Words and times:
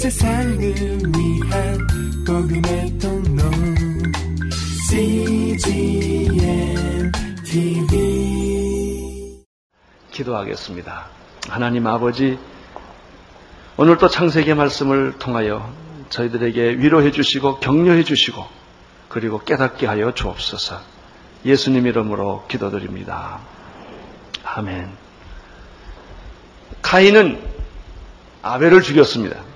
세상을 0.00 0.58
위한 0.58 1.78
복음의 2.26 2.98
통로 2.98 3.42
CGM 4.88 6.32
TV 7.44 9.44
기도하겠습니다. 10.10 11.06
하나님 11.50 11.86
아버지, 11.86 12.38
오늘 13.76 13.98
또 13.98 14.08
창세기 14.08 14.54
말씀을 14.54 15.18
통하여 15.18 15.70
저희들에게 16.08 16.78
위로해 16.78 17.10
주시고 17.10 17.60
격려해 17.60 18.04
주시고 18.04 18.46
그리고 19.10 19.40
깨닫게 19.40 19.86
하여 19.86 20.14
주옵소서. 20.14 20.80
예수님 21.44 21.86
이름으로 21.86 22.46
기도드립니다. 22.48 23.40
아멘. 24.44 24.88
카인은 26.80 27.38
아벨을 28.40 28.80
죽였습니다. 28.80 29.49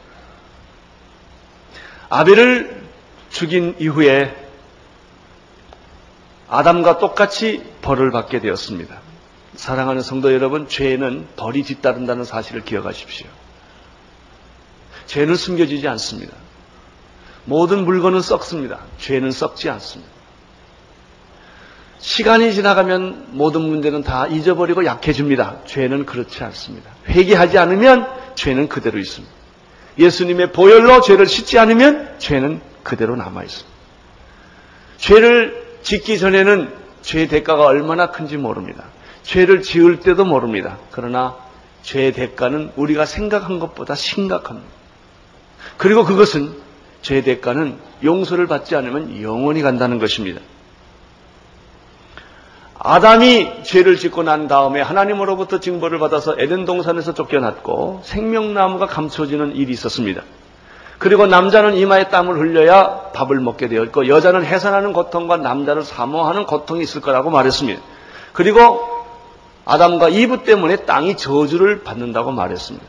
아벨을 2.14 2.80
죽인 3.30 3.74
이후에 3.80 4.32
아담과 6.48 6.98
똑같이 6.98 7.64
벌을 7.82 8.12
받게 8.12 8.38
되었습니다. 8.38 9.00
사랑하는 9.56 10.00
성도 10.02 10.32
여러분, 10.32 10.68
죄는 10.68 11.26
벌이 11.34 11.64
뒤따른다는 11.64 12.22
사실을 12.22 12.64
기억하십시오. 12.64 13.26
죄는 15.06 15.34
숨겨지지 15.34 15.88
않습니다. 15.88 16.36
모든 17.46 17.84
물건은 17.84 18.20
썩습니다. 18.20 18.78
죄는 18.98 19.32
썩지 19.32 19.68
않습니다. 19.70 20.12
시간이 21.98 22.54
지나가면 22.54 23.30
모든 23.30 23.62
문제는 23.62 24.04
다 24.04 24.28
잊어버리고 24.28 24.84
약해집니다. 24.84 25.64
죄는 25.66 26.06
그렇지 26.06 26.44
않습니다. 26.44 26.90
회개하지 27.08 27.58
않으면 27.58 28.06
죄는 28.36 28.68
그대로 28.68 29.00
있습니다. 29.00 29.43
예수님의 29.98 30.52
보혈로 30.52 31.00
죄를 31.00 31.26
씻지 31.26 31.58
않으면 31.58 32.18
죄는 32.18 32.60
그대로 32.82 33.16
남아 33.16 33.42
있습니다. 33.42 33.74
죄를 34.98 35.64
짓기 35.82 36.18
전에는 36.18 36.72
죄의 37.02 37.28
대가가 37.28 37.64
얼마나 37.66 38.10
큰지 38.10 38.36
모릅니다. 38.36 38.84
죄를 39.22 39.62
지을 39.62 40.00
때도 40.00 40.24
모릅니다. 40.24 40.78
그러나 40.90 41.36
죄의 41.82 42.12
대가는 42.12 42.72
우리가 42.76 43.04
생각한 43.06 43.58
것보다 43.58 43.94
심각합니다. 43.94 44.68
그리고 45.76 46.04
그것은 46.04 46.54
죄의 47.02 47.22
대가는 47.22 47.78
용서를 48.02 48.46
받지 48.46 48.74
않으면 48.76 49.22
영원히 49.22 49.62
간다는 49.62 49.98
것입니다. 49.98 50.40
아담이 52.86 53.62
죄를 53.62 53.96
짓고 53.96 54.24
난 54.24 54.46
다음에 54.46 54.82
하나님으로부터 54.82 55.58
징벌을 55.58 55.98
받아서 55.98 56.36
에덴 56.38 56.66
동산에서 56.66 57.14
쫓겨났고 57.14 58.02
생명나무가 58.04 58.86
감춰지는 58.86 59.56
일이 59.56 59.72
있었습니다. 59.72 60.22
그리고 60.98 61.26
남자는 61.26 61.76
이마에 61.76 62.10
땀을 62.10 62.38
흘려야 62.38 63.10
밥을 63.14 63.40
먹게 63.40 63.68
되었고 63.68 64.06
여자는 64.06 64.44
해산하는 64.44 64.92
고통과 64.92 65.38
남자를 65.38 65.82
사모하는 65.82 66.44
고통이 66.44 66.82
있을 66.82 67.00
거라고 67.00 67.30
말했습니다. 67.30 67.80
그리고 68.34 68.86
아담과 69.64 70.10
이브 70.10 70.42
때문에 70.42 70.76
땅이 70.76 71.16
저주를 71.16 71.84
받는다고 71.84 72.32
말했습니다. 72.32 72.86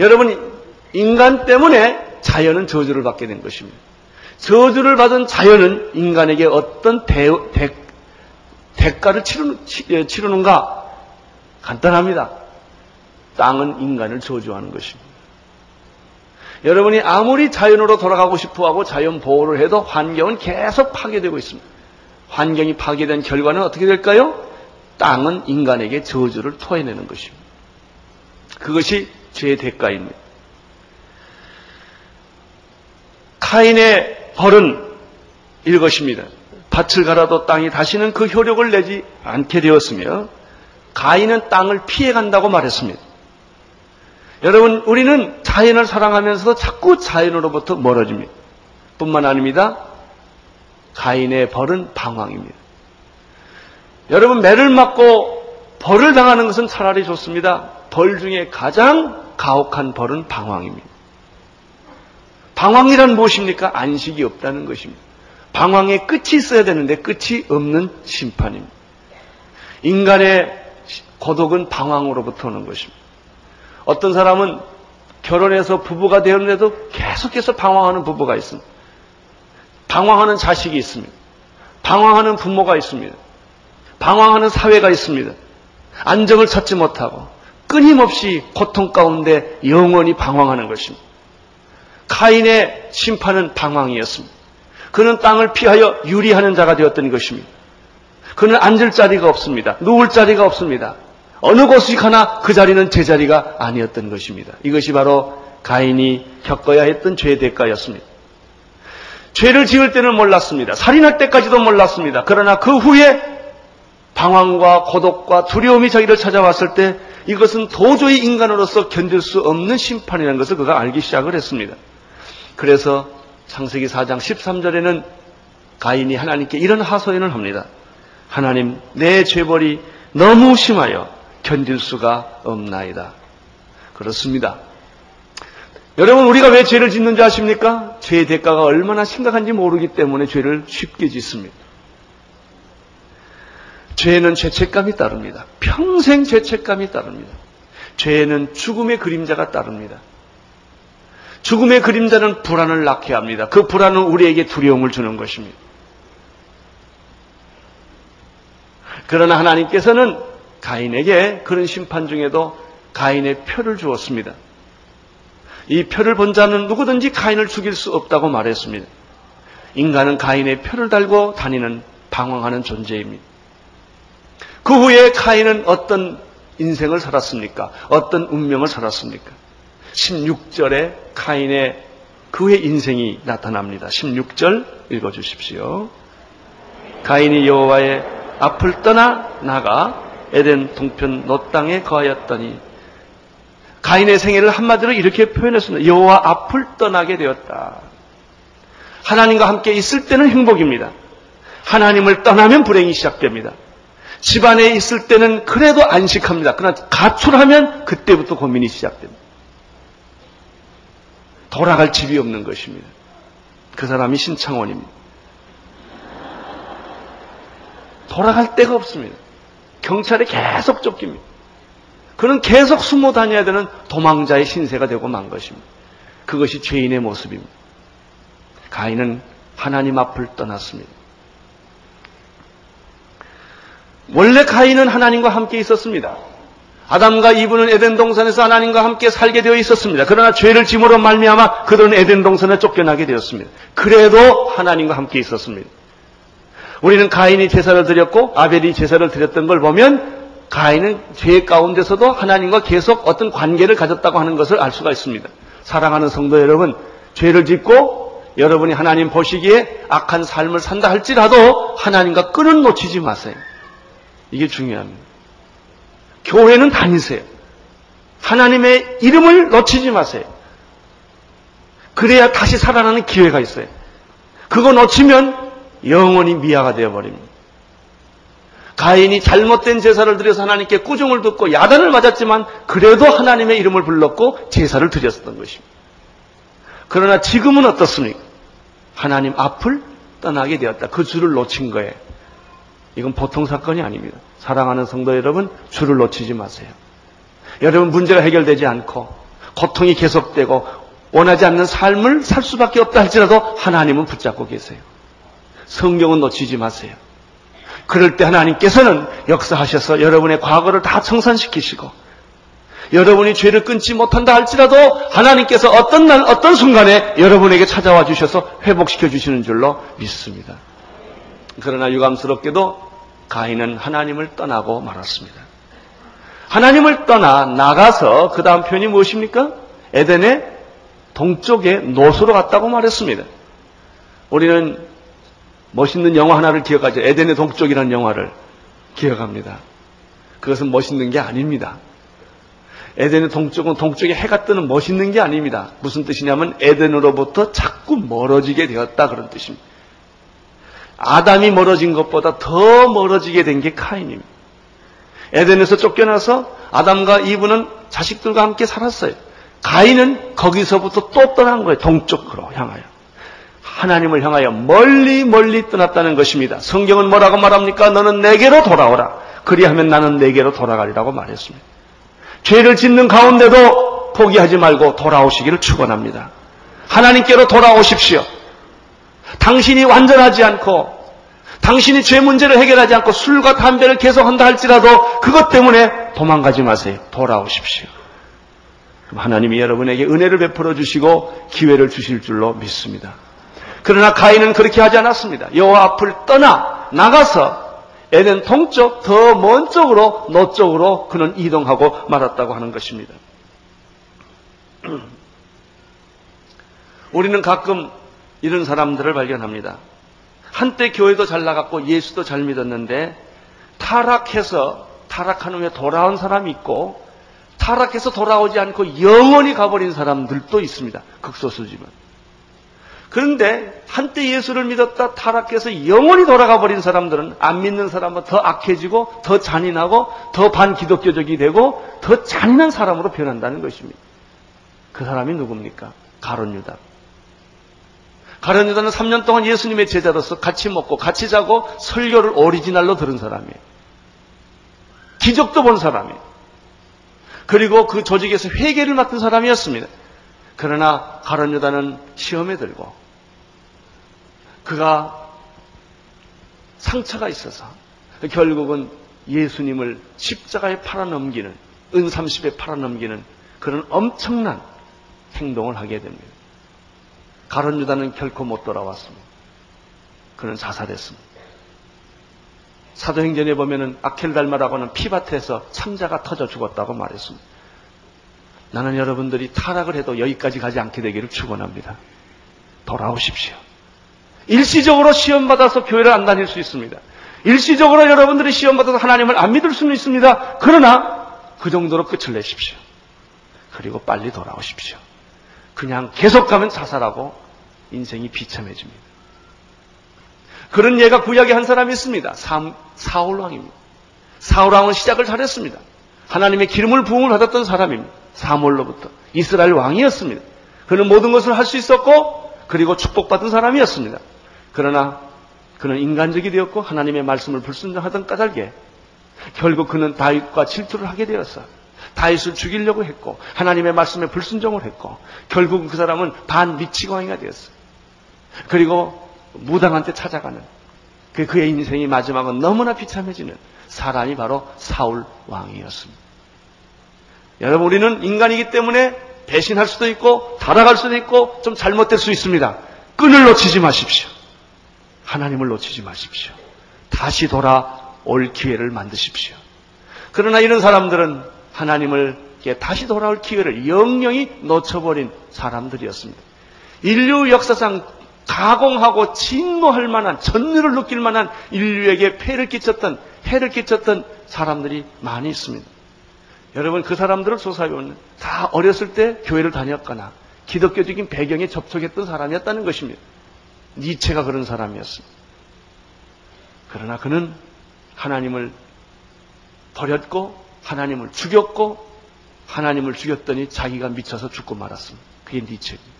여러분 0.00 0.50
인간 0.94 1.44
때문에 1.44 2.20
자연은 2.22 2.66
저주를 2.66 3.02
받게 3.02 3.26
된 3.26 3.42
것입니다. 3.42 3.76
저주를 4.38 4.96
받은 4.96 5.26
자연은 5.26 5.90
인간에게 5.92 6.46
어떤 6.46 7.04
대, 7.04 7.28
대, 7.52 7.74
대가를 8.78 9.24
치르는, 9.24 9.58
예, 9.90 10.06
치르는가? 10.06 10.86
간단합니다. 11.62 12.30
땅은 13.36 13.80
인간을 13.80 14.20
저주하는 14.20 14.70
것입니다. 14.70 15.08
여러분이 16.64 17.00
아무리 17.00 17.50
자연으로 17.50 17.98
돌아가고 17.98 18.36
싶어 18.36 18.66
하고 18.66 18.84
자연 18.84 19.20
보호를 19.20 19.60
해도 19.60 19.80
환경은 19.80 20.38
계속 20.38 20.92
파괴되고 20.92 21.38
있습니다. 21.38 21.68
환경이 22.28 22.76
파괴된 22.76 23.22
결과는 23.22 23.62
어떻게 23.62 23.86
될까요? 23.86 24.44
땅은 24.98 25.44
인간에게 25.46 26.02
저주를 26.02 26.58
토해내는 26.58 27.06
것입니다. 27.06 27.44
그것이 28.58 29.08
죄의 29.32 29.56
대가입니다. 29.56 30.16
카인의 33.38 34.32
벌은 34.34 34.84
이것입니다. 35.64 36.24
밭을 36.70 37.04
갈아도 37.04 37.46
땅이 37.46 37.70
다시는 37.70 38.12
그 38.12 38.26
효력을 38.26 38.70
내지 38.70 39.04
않게 39.24 39.60
되었으며 39.60 40.28
가인은 40.94 41.48
땅을 41.48 41.82
피해 41.86 42.12
간다고 42.12 42.48
말했습니다. 42.48 42.98
여러분 44.44 44.82
우리는 44.86 45.40
자연을 45.42 45.86
사랑하면서도 45.86 46.54
자꾸 46.54 46.98
자연으로부터 46.98 47.76
멀어집니다. 47.76 48.30
뿐만 48.98 49.24
아닙니다. 49.24 49.78
가인의 50.94 51.50
벌은 51.50 51.94
방황입니다. 51.94 52.54
여러분 54.10 54.40
매를 54.40 54.68
맞고 54.70 55.76
벌을 55.78 56.14
당하는 56.14 56.46
것은 56.46 56.66
차라리 56.66 57.04
좋습니다. 57.04 57.70
벌 57.90 58.18
중에 58.18 58.48
가장 58.48 59.24
가혹한 59.36 59.94
벌은 59.94 60.28
방황입니다. 60.28 60.86
방황이란 62.54 63.14
무엇입니까? 63.14 63.70
안식이 63.74 64.24
없다는 64.24 64.64
것입니다. 64.66 65.00
방황의 65.52 66.06
끝이 66.06 66.36
있어야 66.36 66.64
되는데 66.64 66.96
끝이 66.96 67.44
없는 67.48 67.90
심판입니다. 68.04 68.72
인간의 69.82 70.66
고독은 71.18 71.68
방황으로부터 71.68 72.48
오는 72.48 72.66
것입니다. 72.66 72.98
어떤 73.84 74.12
사람은 74.12 74.60
결혼해서 75.22 75.82
부부가 75.82 76.22
되었는데도 76.22 76.88
계속해서 76.90 77.56
방황하는 77.56 78.04
부부가 78.04 78.36
있습니다. 78.36 78.66
방황하는 79.88 80.36
자식이 80.36 80.76
있습니다. 80.76 81.12
방황하는 81.82 82.36
부모가 82.36 82.76
있습니다. 82.76 83.14
방황하는 83.98 84.48
사회가 84.48 84.90
있습니다. 84.90 85.32
안정을 86.04 86.46
찾지 86.46 86.76
못하고 86.76 87.26
끊임없이 87.66 88.44
고통 88.54 88.92
가운데 88.92 89.58
영원히 89.66 90.14
방황하는 90.14 90.68
것입니다. 90.68 91.04
카인의 92.08 92.88
심판은 92.92 93.54
방황이었습니다. 93.54 94.37
그는 94.90 95.18
땅을 95.18 95.52
피하여 95.52 95.96
유리하는 96.06 96.54
자가 96.54 96.76
되었던 96.76 97.10
것입니다. 97.10 97.48
그는 98.34 98.56
앉을 98.56 98.90
자리가 98.90 99.28
없습니다. 99.28 99.76
누울 99.80 100.08
자리가 100.08 100.44
없습니다. 100.44 100.94
어느 101.40 101.66
곳이 101.66 101.96
가나 101.96 102.40
그 102.40 102.54
자리는 102.54 102.90
제 102.90 103.04
자리가 103.04 103.56
아니었던 103.58 104.10
것입니다. 104.10 104.52
이것이 104.62 104.92
바로 104.92 105.42
가인이 105.62 106.26
겪어야 106.44 106.82
했던 106.82 107.16
죄의 107.16 107.38
대가였습니다. 107.38 108.04
죄를 109.32 109.66
지을 109.66 109.92
때는 109.92 110.14
몰랐습니다. 110.14 110.74
살인할 110.74 111.18
때까지도 111.18 111.58
몰랐습니다. 111.60 112.24
그러나 112.24 112.58
그 112.58 112.76
후에 112.76 113.20
방황과 114.14 114.84
고독과 114.84 115.44
두려움이 115.44 115.90
자기를 115.90 116.16
찾아왔을 116.16 116.74
때 116.74 116.96
이것은 117.26 117.68
도저히 117.68 118.18
인간으로서 118.18 118.88
견딜 118.88 119.20
수 119.20 119.40
없는 119.40 119.76
심판이라는 119.76 120.38
것을 120.38 120.56
그가 120.56 120.80
알기 120.80 121.00
시작을 121.00 121.34
했습니다. 121.34 121.76
그래서 122.56 123.08
창세기 123.48 123.86
4장 123.86 124.18
13절에는 124.18 125.04
가인이 125.80 126.14
하나님께 126.14 126.58
이런 126.58 126.80
하소연을 126.80 127.32
합니다. 127.34 127.66
하나님, 128.28 128.78
내 128.92 129.24
죄벌이 129.24 129.80
너무 130.12 130.56
심하여 130.56 131.12
견딜 131.42 131.78
수가 131.78 132.40
없나이다. 132.44 133.14
그렇습니다. 133.94 134.58
여러분, 135.96 136.26
우리가 136.26 136.48
왜 136.48 136.62
죄를 136.62 136.90
짓는지 136.90 137.22
아십니까? 137.22 137.96
죄의 138.00 138.26
대가가 138.26 138.62
얼마나 138.62 139.04
심각한지 139.04 139.52
모르기 139.52 139.88
때문에 139.88 140.26
죄를 140.26 140.64
쉽게 140.66 141.08
짓습니다. 141.08 141.54
죄는 143.96 144.36
죄책감이 144.36 144.94
따릅니다. 144.94 145.46
평생 145.58 146.22
죄책감이 146.22 146.92
따릅니다. 146.92 147.32
죄는 147.96 148.54
죽음의 148.54 149.00
그림자가 149.00 149.50
따릅니다. 149.50 149.98
죽음의 151.48 151.80
그림자는 151.80 152.42
불안을 152.42 152.84
낳게 152.84 153.14
합니다. 153.14 153.48
그 153.48 153.66
불안은 153.66 154.02
우리에게 154.02 154.44
두려움을 154.44 154.90
주는 154.90 155.16
것입니다. 155.16 155.56
그러나 159.06 159.38
하나님께서는 159.38 160.18
가인에게 160.60 161.40
그런 161.44 161.64
심판 161.64 162.06
중에도 162.06 162.58
가인의 162.92 163.44
표를 163.46 163.78
주었습니다. 163.78 164.34
이 165.68 165.84
표를 165.84 166.16
본 166.16 166.34
자는 166.34 166.66
누구든지 166.66 167.12
가인을 167.12 167.48
죽일 167.48 167.74
수 167.74 167.94
없다고 167.94 168.28
말했습니다. 168.28 168.86
인간은 169.74 170.18
가인의 170.18 170.60
표를 170.60 170.90
달고 170.90 171.34
다니는 171.34 171.82
방황하는 172.10 172.62
존재입니다. 172.62 173.24
그 174.64 174.74
후에 174.74 175.12
가인은 175.12 175.62
어떤 175.64 176.20
인생을 176.58 177.00
살았습니까? 177.00 177.70
어떤 177.88 178.24
운명을 178.24 178.68
살았습니까? 178.68 179.37
16절에 179.92 180.92
카인의 181.14 181.84
그의 182.30 182.64
인생이 182.64 183.20
나타납니다. 183.24 183.88
16절 183.88 184.64
읽어 184.90 185.10
주십시오. 185.10 185.88
가인이 187.02 187.46
여호와의 187.46 188.04
앞을 188.38 188.82
떠나 188.82 189.28
나가 189.40 190.04
에덴 190.32 190.74
동편 190.74 191.26
노 191.26 191.50
땅에 191.50 191.82
거하였더니 191.82 192.58
가인의 193.82 194.18
생애를 194.18 194.50
한마디로 194.50 194.92
이렇게 194.92 195.32
표현했습니다. 195.32 195.86
여호와 195.86 196.22
앞을 196.24 196.66
떠나게 196.76 197.16
되었다. 197.16 197.80
하나님과 199.04 199.48
함께 199.48 199.72
있을 199.72 200.06
때는 200.06 200.28
행복입니다. 200.28 200.90
하나님을 201.64 202.22
떠나면 202.22 202.64
불행이 202.64 202.92
시작됩니다. 202.92 203.52
집안에 204.20 204.74
있을 204.74 205.06
때는 205.06 205.44
그래도 205.44 205.84
안식합니다. 205.84 206.56
그러나 206.56 206.74
가출하면 206.74 207.84
그때부터 207.84 208.36
고민이 208.36 208.68
시작됩니다. 208.68 209.27
돌아갈 211.50 211.92
집이 211.92 212.18
없는 212.18 212.44
것입니다. 212.44 212.86
그 213.76 213.86
사람이 213.86 214.16
신창원입니다. 214.16 214.88
돌아갈 218.08 218.54
데가 218.56 218.74
없습니다. 218.74 219.16
경찰에 219.82 220.24
계속 220.24 220.82
쫓깁니다. 220.82 221.22
그는 222.16 222.40
계속 222.40 222.80
숨어 222.80 223.12
다녀야 223.12 223.44
되는 223.44 223.66
도망자의 223.88 224.44
신세가 224.44 224.88
되고 224.88 225.06
만 225.06 225.30
것입니다. 225.30 225.64
그것이 226.26 226.60
죄인의 226.60 227.00
모습입니다. 227.00 227.50
가인은 228.70 229.22
하나님 229.56 229.98
앞을 229.98 230.30
떠났습니다. 230.36 230.90
원래 234.12 234.44
가인은 234.44 234.88
하나님과 234.88 235.28
함께 235.28 235.58
있었습니다. 235.58 236.16
아담과 236.88 237.32
이브는 237.32 237.68
에덴 237.68 237.96
동산에서 237.96 238.42
하나님과 238.42 238.82
함께 238.82 239.10
살게 239.10 239.42
되어 239.42 239.54
있었습니다. 239.56 240.06
그러나 240.06 240.32
죄를 240.32 240.64
짐으로 240.64 240.98
말미암아 240.98 241.64
그들은 241.64 241.92
에덴 241.92 242.22
동산에 242.22 242.58
쫓겨나게 242.58 243.04
되었습니다. 243.06 243.50
그래도 243.74 244.46
하나님과 244.48 244.96
함께 244.96 245.18
있었습니다. 245.18 245.68
우리는 246.80 247.08
가인이 247.08 247.48
제사를 247.48 247.84
드렸고 247.84 248.32
아벨이 248.36 248.72
제사를 248.72 249.06
드렸던 249.10 249.46
걸 249.46 249.60
보면 249.60 250.16
가인은 250.48 251.00
죄 251.14 251.44
가운데서도 251.44 252.10
하나님과 252.10 252.62
계속 252.62 253.06
어떤 253.06 253.30
관계를 253.30 253.74
가졌다고 253.74 254.18
하는 254.18 254.36
것을 254.36 254.60
알 254.60 254.72
수가 254.72 254.90
있습니다. 254.90 255.28
사랑하는 255.62 256.08
성도 256.08 256.40
여러분, 256.40 256.74
죄를 257.12 257.44
짓고 257.44 258.22
여러분이 258.38 258.72
하나님 258.72 259.10
보시기에 259.10 259.82
악한 259.88 260.24
삶을 260.24 260.60
산다 260.60 260.88
할지라도 260.88 261.74
하나님과 261.76 262.30
끈은 262.30 262.62
놓치지 262.62 263.00
마세요. 263.00 263.34
이게 264.30 264.46
중요합니다. 264.46 265.07
교회는 266.28 266.70
다니세요. 266.70 267.22
하나님의 268.20 268.98
이름을 269.00 269.48
놓치지 269.48 269.90
마세요. 269.90 270.24
그래야 271.94 272.30
다시 272.30 272.58
살아나는 272.58 273.06
기회가 273.06 273.40
있어요. 273.40 273.66
그거 274.48 274.72
놓치면 274.72 275.50
영원히 275.86 276.34
미아가 276.34 276.74
되어버립니다. 276.74 277.26
가인이 278.76 279.20
잘못된 279.20 279.80
제사를 279.80 280.16
드려서 280.16 280.42
하나님께 280.42 280.78
꾸중을 280.78 281.22
듣고 281.22 281.52
야단을 281.52 281.90
맞았지만 281.90 282.46
그래도 282.66 283.06
하나님의 283.06 283.58
이름을 283.58 283.82
불렀고 283.82 284.50
제사를 284.50 284.88
드렸었던 284.88 285.36
것입니다. 285.36 285.64
그러나 286.86 287.20
지금은 287.20 287.66
어떻습니까? 287.66 288.20
하나님 288.94 289.34
앞을 289.36 289.82
떠나게 290.20 290.58
되었다. 290.58 290.88
그 290.88 291.04
줄을 291.04 291.32
놓친 291.32 291.70
거예요. 291.70 291.92
이건 292.98 293.12
보통 293.12 293.46
사건이 293.46 293.80
아닙니다. 293.80 294.18
사랑하는 294.40 294.84
성도 294.84 295.16
여러분, 295.16 295.50
줄을 295.70 295.96
놓치지 295.98 296.34
마세요. 296.34 296.68
여러분 297.62 297.90
문제가 297.90 298.20
해결되지 298.20 298.66
않고 298.66 299.08
고통이 299.54 299.94
계속되고 299.94 300.66
원하지 301.12 301.46
않는 301.46 301.64
삶을 301.64 302.22
살 302.22 302.42
수밖에 302.42 302.80
없다 302.80 303.00
할지라도 303.00 303.38
하나님은 303.56 304.04
붙잡고 304.04 304.46
계세요. 304.46 304.78
성경은 305.66 306.20
놓치지 306.20 306.56
마세요. 306.56 306.92
그럴 307.86 308.16
때 308.16 308.24
하나님께서는 308.24 309.06
역사하셔서 309.28 310.02
여러분의 310.02 310.40
과거를 310.40 310.82
다 310.82 311.00
청산시키시고 311.00 311.90
여러분이 312.92 313.34
죄를 313.34 313.64
끊지 313.64 313.94
못한다 313.94 314.34
할지라도 314.34 314.76
하나님께서 315.10 315.70
어떤 315.70 316.06
날 316.06 316.22
어떤 316.22 316.54
순간에 316.54 317.14
여러분에게 317.18 317.64
찾아와 317.64 318.04
주셔서 318.04 318.48
회복시켜 318.64 319.08
주시는 319.08 319.42
줄로 319.42 319.82
믿습니다. 319.98 320.56
그러나 321.60 321.90
유감스럽게도 321.90 322.87
가인은 323.28 323.76
하나님을 323.76 324.36
떠나고 324.36 324.80
말았습니다. 324.80 325.40
하나님을 326.48 327.06
떠나 327.06 327.44
나가서 327.44 328.30
그 328.30 328.42
다음 328.42 328.64
표현이 328.64 328.86
무엇입니까? 328.88 329.52
에덴의 329.92 330.58
동쪽에 331.14 331.78
노수로 331.78 332.32
갔다고 332.32 332.68
말했습니다. 332.68 333.24
우리는 334.30 334.78
멋있는 335.72 336.16
영화 336.16 336.36
하나를 336.36 336.62
기억하죠. 336.62 337.00
에덴의 337.00 337.34
동쪽이라는 337.34 337.92
영화를 337.92 338.30
기억합니다. 338.94 339.58
그것은 340.40 340.70
멋있는 340.70 341.10
게 341.10 341.18
아닙니다. 341.18 341.78
에덴의 342.96 343.28
동쪽은 343.28 343.74
동쪽에 343.74 344.14
해가 344.14 344.44
뜨는 344.44 344.66
멋있는 344.68 345.12
게 345.12 345.20
아닙니다. 345.20 345.72
무슨 345.80 346.04
뜻이냐면 346.04 346.54
에덴으로부터 346.60 347.52
자꾸 347.52 347.96
멀어지게 347.96 348.66
되었다 348.66 349.08
그런 349.08 349.30
뜻입니다. 349.30 349.64
아담이 350.98 351.50
멀어진 351.52 351.92
것보다 351.92 352.38
더 352.38 352.88
멀어지게 352.88 353.44
된 353.44 353.60
게 353.60 353.74
카인입니다. 353.74 354.24
에덴에서 355.32 355.76
쫓겨나서 355.76 356.50
아담과 356.72 357.20
이브는 357.20 357.68
자식들과 357.90 358.42
함께 358.42 358.66
살았어요. 358.66 359.12
가인은 359.62 360.34
거기서부터 360.36 361.10
또 361.10 361.34
떠난 361.34 361.64
거예요. 361.64 361.78
동쪽으로 361.78 362.50
향하여. 362.54 362.80
하나님을 363.62 364.22
향하여 364.24 364.50
멀리 364.50 365.24
멀리 365.24 365.68
떠났다는 365.70 366.16
것입니다. 366.16 366.58
성경은 366.60 367.08
뭐라고 367.10 367.36
말합니까? 367.36 367.90
너는 367.90 368.20
내게로 368.20 368.62
돌아오라. 368.64 369.14
그리하면 369.44 369.88
나는 369.88 370.16
내게로 370.18 370.52
돌아가리라고 370.52 371.12
말했습니다. 371.12 371.64
죄를 372.42 372.76
짓는 372.76 373.08
가운데도 373.08 374.12
포기하지 374.14 374.56
말고 374.56 374.96
돌아오시기를 374.96 375.60
축원합니다. 375.60 376.30
하나님께로 376.88 377.46
돌아오십시오. 377.46 378.24
당신이 379.38 379.84
완전하지 379.84 380.42
않고 380.44 380.96
당신이 381.60 382.02
죄 382.02 382.20
문제를 382.20 382.58
해결하지 382.58 382.94
않고 382.94 383.12
술과 383.12 383.56
담배를 383.56 383.96
계속한다 383.96 384.44
할지라도 384.44 385.20
그것 385.20 385.50
때문에 385.50 386.14
도망가지 386.14 386.62
마세요. 386.62 386.98
돌아오십시오. 387.10 387.88
하나님이 389.14 389.58
여러분에게 389.60 390.04
은혜를 390.04 390.38
베풀어 390.38 390.74
주시고 390.74 391.48
기회를 391.50 391.88
주실 391.90 392.22
줄로 392.22 392.54
믿습니다. 392.54 393.14
그러나 393.82 394.12
가인은 394.12 394.52
그렇게 394.52 394.80
하지 394.80 394.98
않았습니다. 394.98 395.54
여호와 395.54 395.82
앞을 395.84 396.14
떠나 396.26 396.88
나가서 396.92 397.68
에덴 398.12 398.42
동쪽 398.42 399.02
더 399.02 399.34
먼 399.34 399.70
쪽으로 399.70 400.26
놋 400.30 400.52
쪽으로 400.52 401.08
그는 401.08 401.34
이동하고 401.38 402.08
말았다고 402.08 402.54
하는 402.54 402.72
것입니다. 402.72 403.14
우리는 407.12 407.40
가끔 407.42 407.90
이런 408.40 408.64
사람들을 408.64 409.12
발견합니다. 409.14 409.76
한때 410.52 410.92
교회도 410.92 411.26
잘 411.26 411.44
나갔고 411.44 411.86
예수도 411.86 412.24
잘 412.24 412.42
믿었는데 412.42 413.16
타락해서 413.78 414.86
타락한 415.08 415.54
후에 415.54 415.70
돌아온 415.70 416.16
사람이 416.16 416.50
있고 416.50 417.06
타락해서 417.58 418.10
돌아오지 418.10 418.58
않고 418.58 419.00
영원히 419.00 419.54
가버린 419.54 419.92
사람들도 419.92 420.60
있습니다. 420.60 421.02
극소수지만. 421.20 421.86
그런데 423.10 423.82
한때 423.86 424.30
예수를 424.30 424.64
믿었다 424.64 425.14
타락해서 425.14 425.86
영원히 425.86 426.26
돌아가 426.26 426.60
버린 426.60 426.80
사람들은 426.80 427.36
안 427.38 427.62
믿는 427.62 427.88
사람은 427.88 428.24
더 428.24 428.36
악해지고 428.36 429.22
더 429.24 429.38
잔인하고 429.38 430.08
더 430.34 430.50
반기독교적이 430.50 431.38
되고 431.38 431.84
더 432.02 432.22
잔인한 432.24 432.70
사람으로 432.70 433.10
변한다는 433.12 433.62
것입니다. 433.62 433.98
그 434.92 435.04
사람이 435.04 435.34
누굽니까? 435.34 435.92
가론 436.20 436.54
유다. 436.54 436.76
가론 438.40 438.68
유다는 438.68 438.90
3년 438.90 439.24
동안 439.26 439.46
예수님의 439.46 439.86
제자로서 439.88 440.38
같이 440.38 440.68
먹고 440.68 440.96
같이 440.96 441.28
자고 441.28 441.68
설교를 441.80 442.32
오리지널로 442.34 442.96
들은 442.96 443.18
사람이에요. 443.18 443.54
기적도 445.18 445.62
본 445.62 445.76
사람이에요. 445.76 446.28
그리고 447.46 447.86
그 447.86 448.04
조직에서 448.04 448.50
회계를 448.50 448.94
맡은 448.94 449.18
사람이었습니다. 449.18 449.86
그러나 450.56 451.20
가론 451.24 451.52
유다는 451.52 451.98
시험에 452.14 452.56
들고 452.56 452.92
그가 454.64 455.28
상처가 456.78 457.28
있어서 457.28 457.64
결국은 458.30 458.90
예수님을 459.28 460.00
십자가에 460.16 460.80
팔아넘기는 460.82 461.54
은 461.94 462.06
30에 462.08 462.56
팔아넘기는 462.56 463.24
그런 463.60 463.86
엄청난 463.88 464.60
행동을 465.34 465.76
하게 465.76 466.00
됩니다. 466.00 466.37
가론 467.48 467.80
유다는 467.80 468.14
결코 468.14 468.44
못 468.44 468.64
돌아왔습니다. 468.64 469.22
그는 470.36 470.54
자살했습니다. 470.54 471.28
사도행전에 472.94 473.54
보면은 473.54 473.96
아켈달마라고는 474.02 474.92
피밭에서 474.92 475.70
참자가 475.70 476.22
터져 476.22 476.46
죽었다고 476.46 476.94
말했습니다. 476.94 477.46
나는 478.70 478.96
여러분들이 478.96 479.52
타락을 479.52 479.94
해도 479.94 480.18
여기까지 480.18 480.58
가지 480.58 480.78
않게 480.80 481.00
되기를 481.00 481.30
축원합니다. 481.30 481.96
돌아오십시오. 482.84 483.56
일시적으로 484.46 485.12
시험 485.12 485.46
받아서 485.48 485.84
교회를 485.84 486.12
안 486.12 486.24
다닐 486.24 486.46
수 486.46 486.58
있습니다. 486.58 486.98
일시적으로 487.44 488.02
여러분들이 488.10 488.50
시험 488.50 488.76
받아서 488.76 488.98
하나님을 488.98 489.38
안 489.38 489.52
믿을 489.52 489.72
수는 489.72 489.94
있습니다. 489.94 490.58
그러나 490.58 491.38
그 491.60 491.70
정도로 491.70 492.04
끝을 492.04 492.34
내십시오. 492.34 492.76
그리고 493.72 494.00
빨리 494.00 494.32
돌아오십시오. 494.32 494.98
그냥 495.78 496.10
계속 496.12 496.48
가면 496.48 496.70
자살하고 496.70 497.32
인생이 497.92 498.28
비참해집니다. 498.30 499.00
그런 500.72 500.98
예가 501.00 501.22
구약에 501.22 501.52
한 501.52 501.62
사람이 501.64 501.92
있습니다. 501.92 502.34
사울 502.96 503.38
왕입니다. 503.38 503.72
사울 504.40 504.72
왕은 504.74 504.92
시작을 504.92 505.24
잘했습니다. 505.24 505.78
하나님의 506.26 506.66
기름을 506.66 507.04
부음을 507.04 507.28
받았던 507.28 507.64
사람입니다. 507.64 508.12
사물로부터 508.34 509.08
이스라엘 509.34 509.72
왕이었습니다. 509.72 510.42
그는 510.88 511.06
모든 511.06 511.30
것을 511.30 511.56
할 511.56 511.64
수 511.64 511.76
있었고 511.76 512.52
그리고 512.66 512.96
축복받은 512.96 513.48
사람이었습니다. 513.48 514.18
그러나 514.72 515.20
그는 515.78 515.98
인간적이 515.98 516.50
되었고 516.50 516.80
하나님의 516.80 517.22
말씀을 517.22 517.60
불순종하던 517.60 518.26
까닭에 518.26 518.72
결국 519.54 519.86
그는 519.88 520.16
다윗과 520.16 520.64
질투를 520.64 521.08
하게 521.08 521.24
되었어. 521.24 521.62
다윗을 522.18 522.54
죽이려고 522.54 523.04
했고 523.04 523.38
하나님의 523.54 523.92
말씀에 523.92 524.26
불순종을 524.26 524.84
했고 524.84 525.16
결국 525.48 525.86
그 525.88 525.96
사람은 525.96 526.32
반 526.48 526.76
미치광이가 526.76 527.38
되었어. 527.38 527.70
그리고 528.66 529.28
무당한테 529.52 530.12
찾아가는 530.14 530.60
그 531.32 531.46
그의 531.46 531.68
인생이 531.70 532.08
마지막은 532.08 532.58
너무나 532.58 532.94
비참해지는 532.94 533.56
사람이 533.86 534.34
바로 534.34 534.66
사울 534.78 535.24
왕이었습니다. 535.46 536.20
여러분 537.60 537.86
우리는 537.86 538.24
인간이기 538.24 538.70
때문에 538.70 539.16
배신할 539.46 539.86
수도 539.86 540.08
있고 540.08 540.58
타락할 540.60 540.96
수도 540.96 541.16
있고 541.16 541.60
좀 541.62 541.76
잘못될 541.76 542.18
수 542.18 542.32
있습니다. 542.32 542.78
끈을 543.14 543.44
놓치지 543.44 543.78
마십시오. 543.78 544.28
하나님을 545.24 545.68
놓치지 545.68 546.02
마십시오. 546.02 546.52
다시 547.10 547.46
돌아올 547.46 548.52
기회를 548.52 548.90
만드십시오. 548.90 549.56
그러나 550.32 550.58
이런 550.58 550.80
사람들은 550.80 551.57
하나님을 551.78 552.36
다시 552.80 553.06
돌아올 553.06 553.40
기회를 553.40 553.86
영영히 553.86 554.50
놓쳐버린 554.62 555.30
사람들이었습니다. 555.50 556.42
인류 557.02 557.50
역사상 557.50 558.04
가공하고 558.48 559.32
진노할 559.32 560.08
만한 560.08 560.40
전율을 560.40 560.94
느낄 560.94 561.20
만한 561.20 561.48
인류에게 561.70 562.38
폐를 562.38 562.68
끼쳤던 562.68 563.20
해를 563.46 563.70
끼쳤던 563.70 564.24
사람들이 564.46 565.04
많이 565.20 565.50
있습니다. 565.50 565.86
여러분 566.74 567.02
그 567.02 567.14
사람들을 567.14 567.58
조사해보면 567.58 568.16
다 568.40 568.68
어렸을 568.72 569.14
때 569.14 569.40
교회를 569.44 569.70
다녔거나 569.70 570.32
기독교적인 570.66 571.28
배경에 571.28 571.68
접촉했던 571.68 572.26
사람이었다는 572.26 572.84
것입니다. 572.84 573.20
니체가 573.96 574.42
그런 574.42 574.64
사람이었습니다. 574.64 575.34
그러나 576.90 577.18
그는 577.18 577.54
하나님을 578.16 578.72
버렸고 579.94 580.67
하나님을 580.88 581.32
죽였고 581.32 582.08
하나님을 582.66 583.14
죽였더니 583.14 583.68
자기가 583.68 584.08
미쳐서 584.08 584.50
죽고 584.50 584.74
말았습니다. 584.74 585.26
그게 585.44 585.60
니체입니다. 585.60 586.18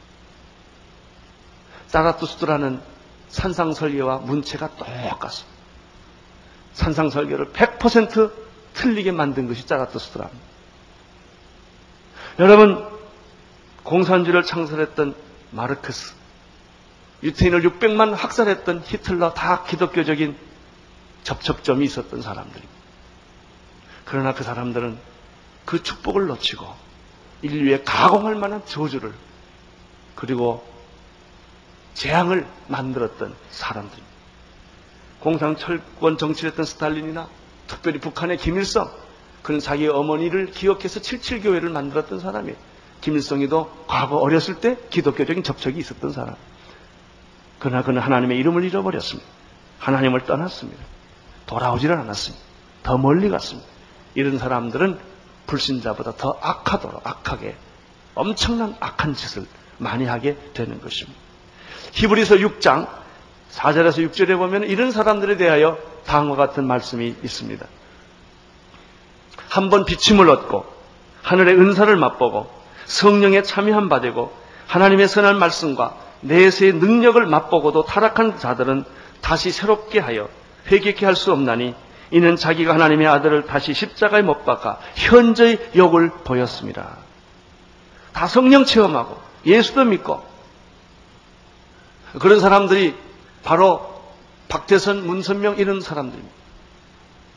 사라투스트라는 1.87 2.81
산상설계와 3.29 4.19
문체가 4.19 4.69
똑같습니다. 4.77 5.59
산상설계를 6.75 7.53
100% 7.53 8.33
틀리게 8.75 9.13
만든 9.13 9.49
것이 9.49 9.67
자라투스트라입니다. 9.67 10.47
여러분, 12.39 12.87
공산주의를 13.85 14.45
창설했던 14.45 15.15
마르크스, 15.51 16.15
유태인을 17.23 17.63
600만 17.63 18.15
학살했던 18.15 18.83
히틀러 18.85 19.33
다 19.33 19.65
기독교적인 19.65 20.37
접촉점이 21.25 21.85
있었던 21.87 22.23
사람들입니다. 22.23 22.78
그러나 24.09 24.33
그 24.33 24.43
사람들은 24.43 24.99
그 25.67 25.83
축복을 25.83 26.29
놓치고 26.29 26.67
인류에 27.43 27.83
가공할 27.83 28.37
만한 28.37 28.65
저주를 28.65 29.13
그리고 30.15 30.67
재앙을 31.93 32.47
만들었던 32.69 33.35
사람들입니다. 33.51 34.09
공상철권 35.21 36.17
정치를 36.17 36.51
했던 36.51 36.65
스탈린이나 36.65 37.29
특별히 37.67 38.01
북한의 38.01 38.39
김일성 38.39 38.91
그는 39.43 39.61
자기 39.61 39.87
어머니를 39.89 40.53
기억해서 40.53 41.01
77교회를 41.01 41.71
만들었던 41.71 42.19
사람이에요. 42.19 42.57
김일성이도 43.03 43.85
과거 43.87 44.17
어렸을 44.17 44.55
때 44.55 44.79
기독교적인 44.89 45.43
접촉이 45.43 45.79
있었던 45.79 46.13
사람. 46.13 46.35
그러나 47.59 47.83
그는 47.83 48.01
하나님의 48.01 48.39
이름을 48.39 48.65
잃어버렸습니다. 48.65 49.29
하나님을 49.81 50.25
떠났습니다. 50.25 50.83
돌아오지를 51.47 51.95
않았습니다. 51.97 52.43
더 52.83 52.97
멀리 52.97 53.29
갔습니다. 53.29 53.78
이런 54.15 54.39
사람들은 54.39 54.99
불신자보다 55.47 56.13
더 56.17 56.39
악하도록 56.41 57.07
악하게 57.07 57.57
엄청난 58.15 58.77
악한 58.81 59.15
짓을 59.15 59.47
많이 59.79 60.05
하게 60.05 60.37
되는 60.55 60.81
것입니다. 60.81 61.19
히브리서 61.93 62.37
6장 62.37 62.89
4절에서 63.53 64.11
6절에 64.11 64.37
보면 64.37 64.65
이런 64.65 64.91
사람들에 64.91 65.37
대하여 65.37 65.79
다음과 66.07 66.37
같은 66.37 66.67
말씀이 66.67 67.15
있습니다. 67.23 67.67
한번 69.49 69.85
비침을 69.85 70.29
얻고 70.29 70.67
하늘의 71.23 71.55
은사를 71.55 71.95
맛보고 71.97 72.51
성령에 72.87 73.43
참여한 73.43 73.89
바 73.89 74.01
되고 74.01 74.33
하나님의 74.67 75.09
선한 75.09 75.39
말씀과 75.39 75.97
내세의 76.21 76.75
능력을 76.75 77.25
맛보고도 77.27 77.85
타락한 77.85 78.39
자들은 78.39 78.85
다시 79.21 79.51
새롭게 79.51 79.99
하여 79.99 80.29
회개케 80.71 81.07
할 81.07 81.15
수 81.15 81.33
없나니 81.33 81.75
이는 82.11 82.37
자기가 82.37 82.75
하나님의 82.75 83.07
아들을 83.07 83.47
다시 83.47 83.75
십자가에 83.75 84.23
못 84.23 84.45
박아 84.45 84.79
현저의 84.95 85.73
욕을 85.77 86.11
보였습니다. 86.25 86.97
다 88.13 88.27
성령 88.27 88.65
체험하고 88.65 89.21
예수도 89.45 89.85
믿고 89.85 90.27
그런 92.19 92.41
사람들이 92.41 92.95
바로 93.45 93.99
박태선, 94.49 95.07
문선명 95.07 95.57
이런 95.59 95.81
사람들입니다. 95.81 96.35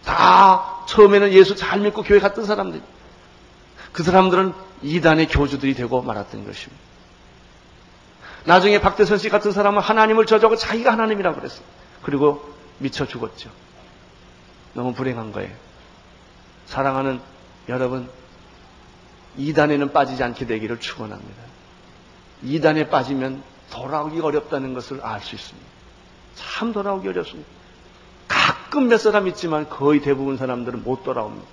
다 0.05 0.83
처음에는 0.87 1.33
예수 1.33 1.55
잘 1.55 1.79
믿고 1.81 2.03
교회 2.03 2.19
갔던 2.19 2.45
사람들. 2.45 2.81
그 3.91 4.03
사람들은 4.03 4.53
이단의 4.81 5.27
교주들이 5.27 5.73
되고 5.73 6.01
말았던 6.01 6.45
것입니다. 6.45 6.81
나중에 8.45 8.79
박태선 8.81 9.17
씨 9.19 9.29
같은 9.29 9.51
사람은 9.51 9.81
하나님을 9.81 10.25
저주하고 10.25 10.55
자기가 10.55 10.91
하나님이라고 10.91 11.37
그랬어요. 11.37 11.63
그리고 12.01 12.43
미쳐 12.79 13.05
죽었죠. 13.05 13.49
너무 14.73 14.93
불행한 14.93 15.31
거예요. 15.31 15.51
사랑하는 16.65 17.19
여러분, 17.69 18.09
이단에는 19.37 19.93
빠지지 19.93 20.23
않게 20.23 20.45
되기를 20.45 20.79
축원합니다. 20.79 21.43
이단에 22.43 22.89
빠지면 22.89 23.43
돌아오기 23.69 24.19
어렵다는 24.19 24.73
것을 24.73 25.01
알 25.01 25.21
수 25.21 25.35
있습니다. 25.35 25.69
참 26.35 26.73
돌아오기 26.73 27.07
어렵습니다. 27.07 27.49
가끔 28.27 28.87
몇 28.87 28.97
사람 28.97 29.27
있지만 29.27 29.69
거의 29.69 30.01
대부분 30.01 30.37
사람들은 30.37 30.83
못 30.83 31.03
돌아옵니다. 31.03 31.47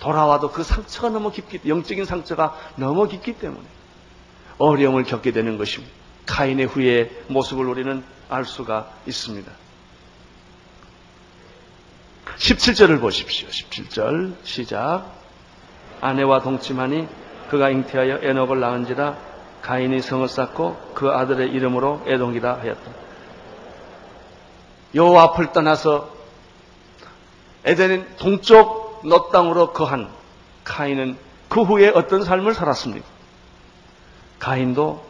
돌아와도 0.00 0.50
그 0.52 0.62
상처가 0.62 1.10
너무 1.10 1.32
깊기, 1.32 1.60
영적인 1.68 2.04
상처가 2.04 2.56
너무 2.76 3.08
깊기 3.08 3.34
때문에 3.34 3.64
어려움을 4.58 5.04
겪게 5.04 5.32
되는 5.32 5.58
것입니다. 5.58 5.92
카인의 6.26 6.66
후의 6.66 7.10
모습을 7.28 7.66
우리는 7.66 8.04
알 8.28 8.44
수가 8.44 8.90
있습니다. 9.06 9.50
17절을 12.36 13.00
보십시오. 13.00 13.48
17절 13.48 14.34
시작. 14.44 15.06
아내와 16.00 16.42
동침하니 16.42 17.08
그가 17.50 17.70
잉태하여 17.70 18.20
에녹을 18.22 18.60
낳은지라 18.60 19.16
가인이 19.62 20.00
성을 20.00 20.26
쌓고 20.28 20.92
그 20.94 21.10
아들의 21.10 21.48
이름으로 21.48 22.02
에동이라 22.06 22.58
하였다. 22.58 22.90
요 24.96 25.18
앞을 25.18 25.52
떠나서 25.52 26.10
에덴 27.64 28.06
동쪽 28.16 29.02
너 29.04 29.28
땅으로 29.30 29.72
거한 29.72 30.08
카인은 30.64 31.16
그 31.48 31.62
후에 31.62 31.88
어떤 31.88 32.24
삶을 32.24 32.54
살았습니까? 32.54 33.06
가인도 34.38 35.04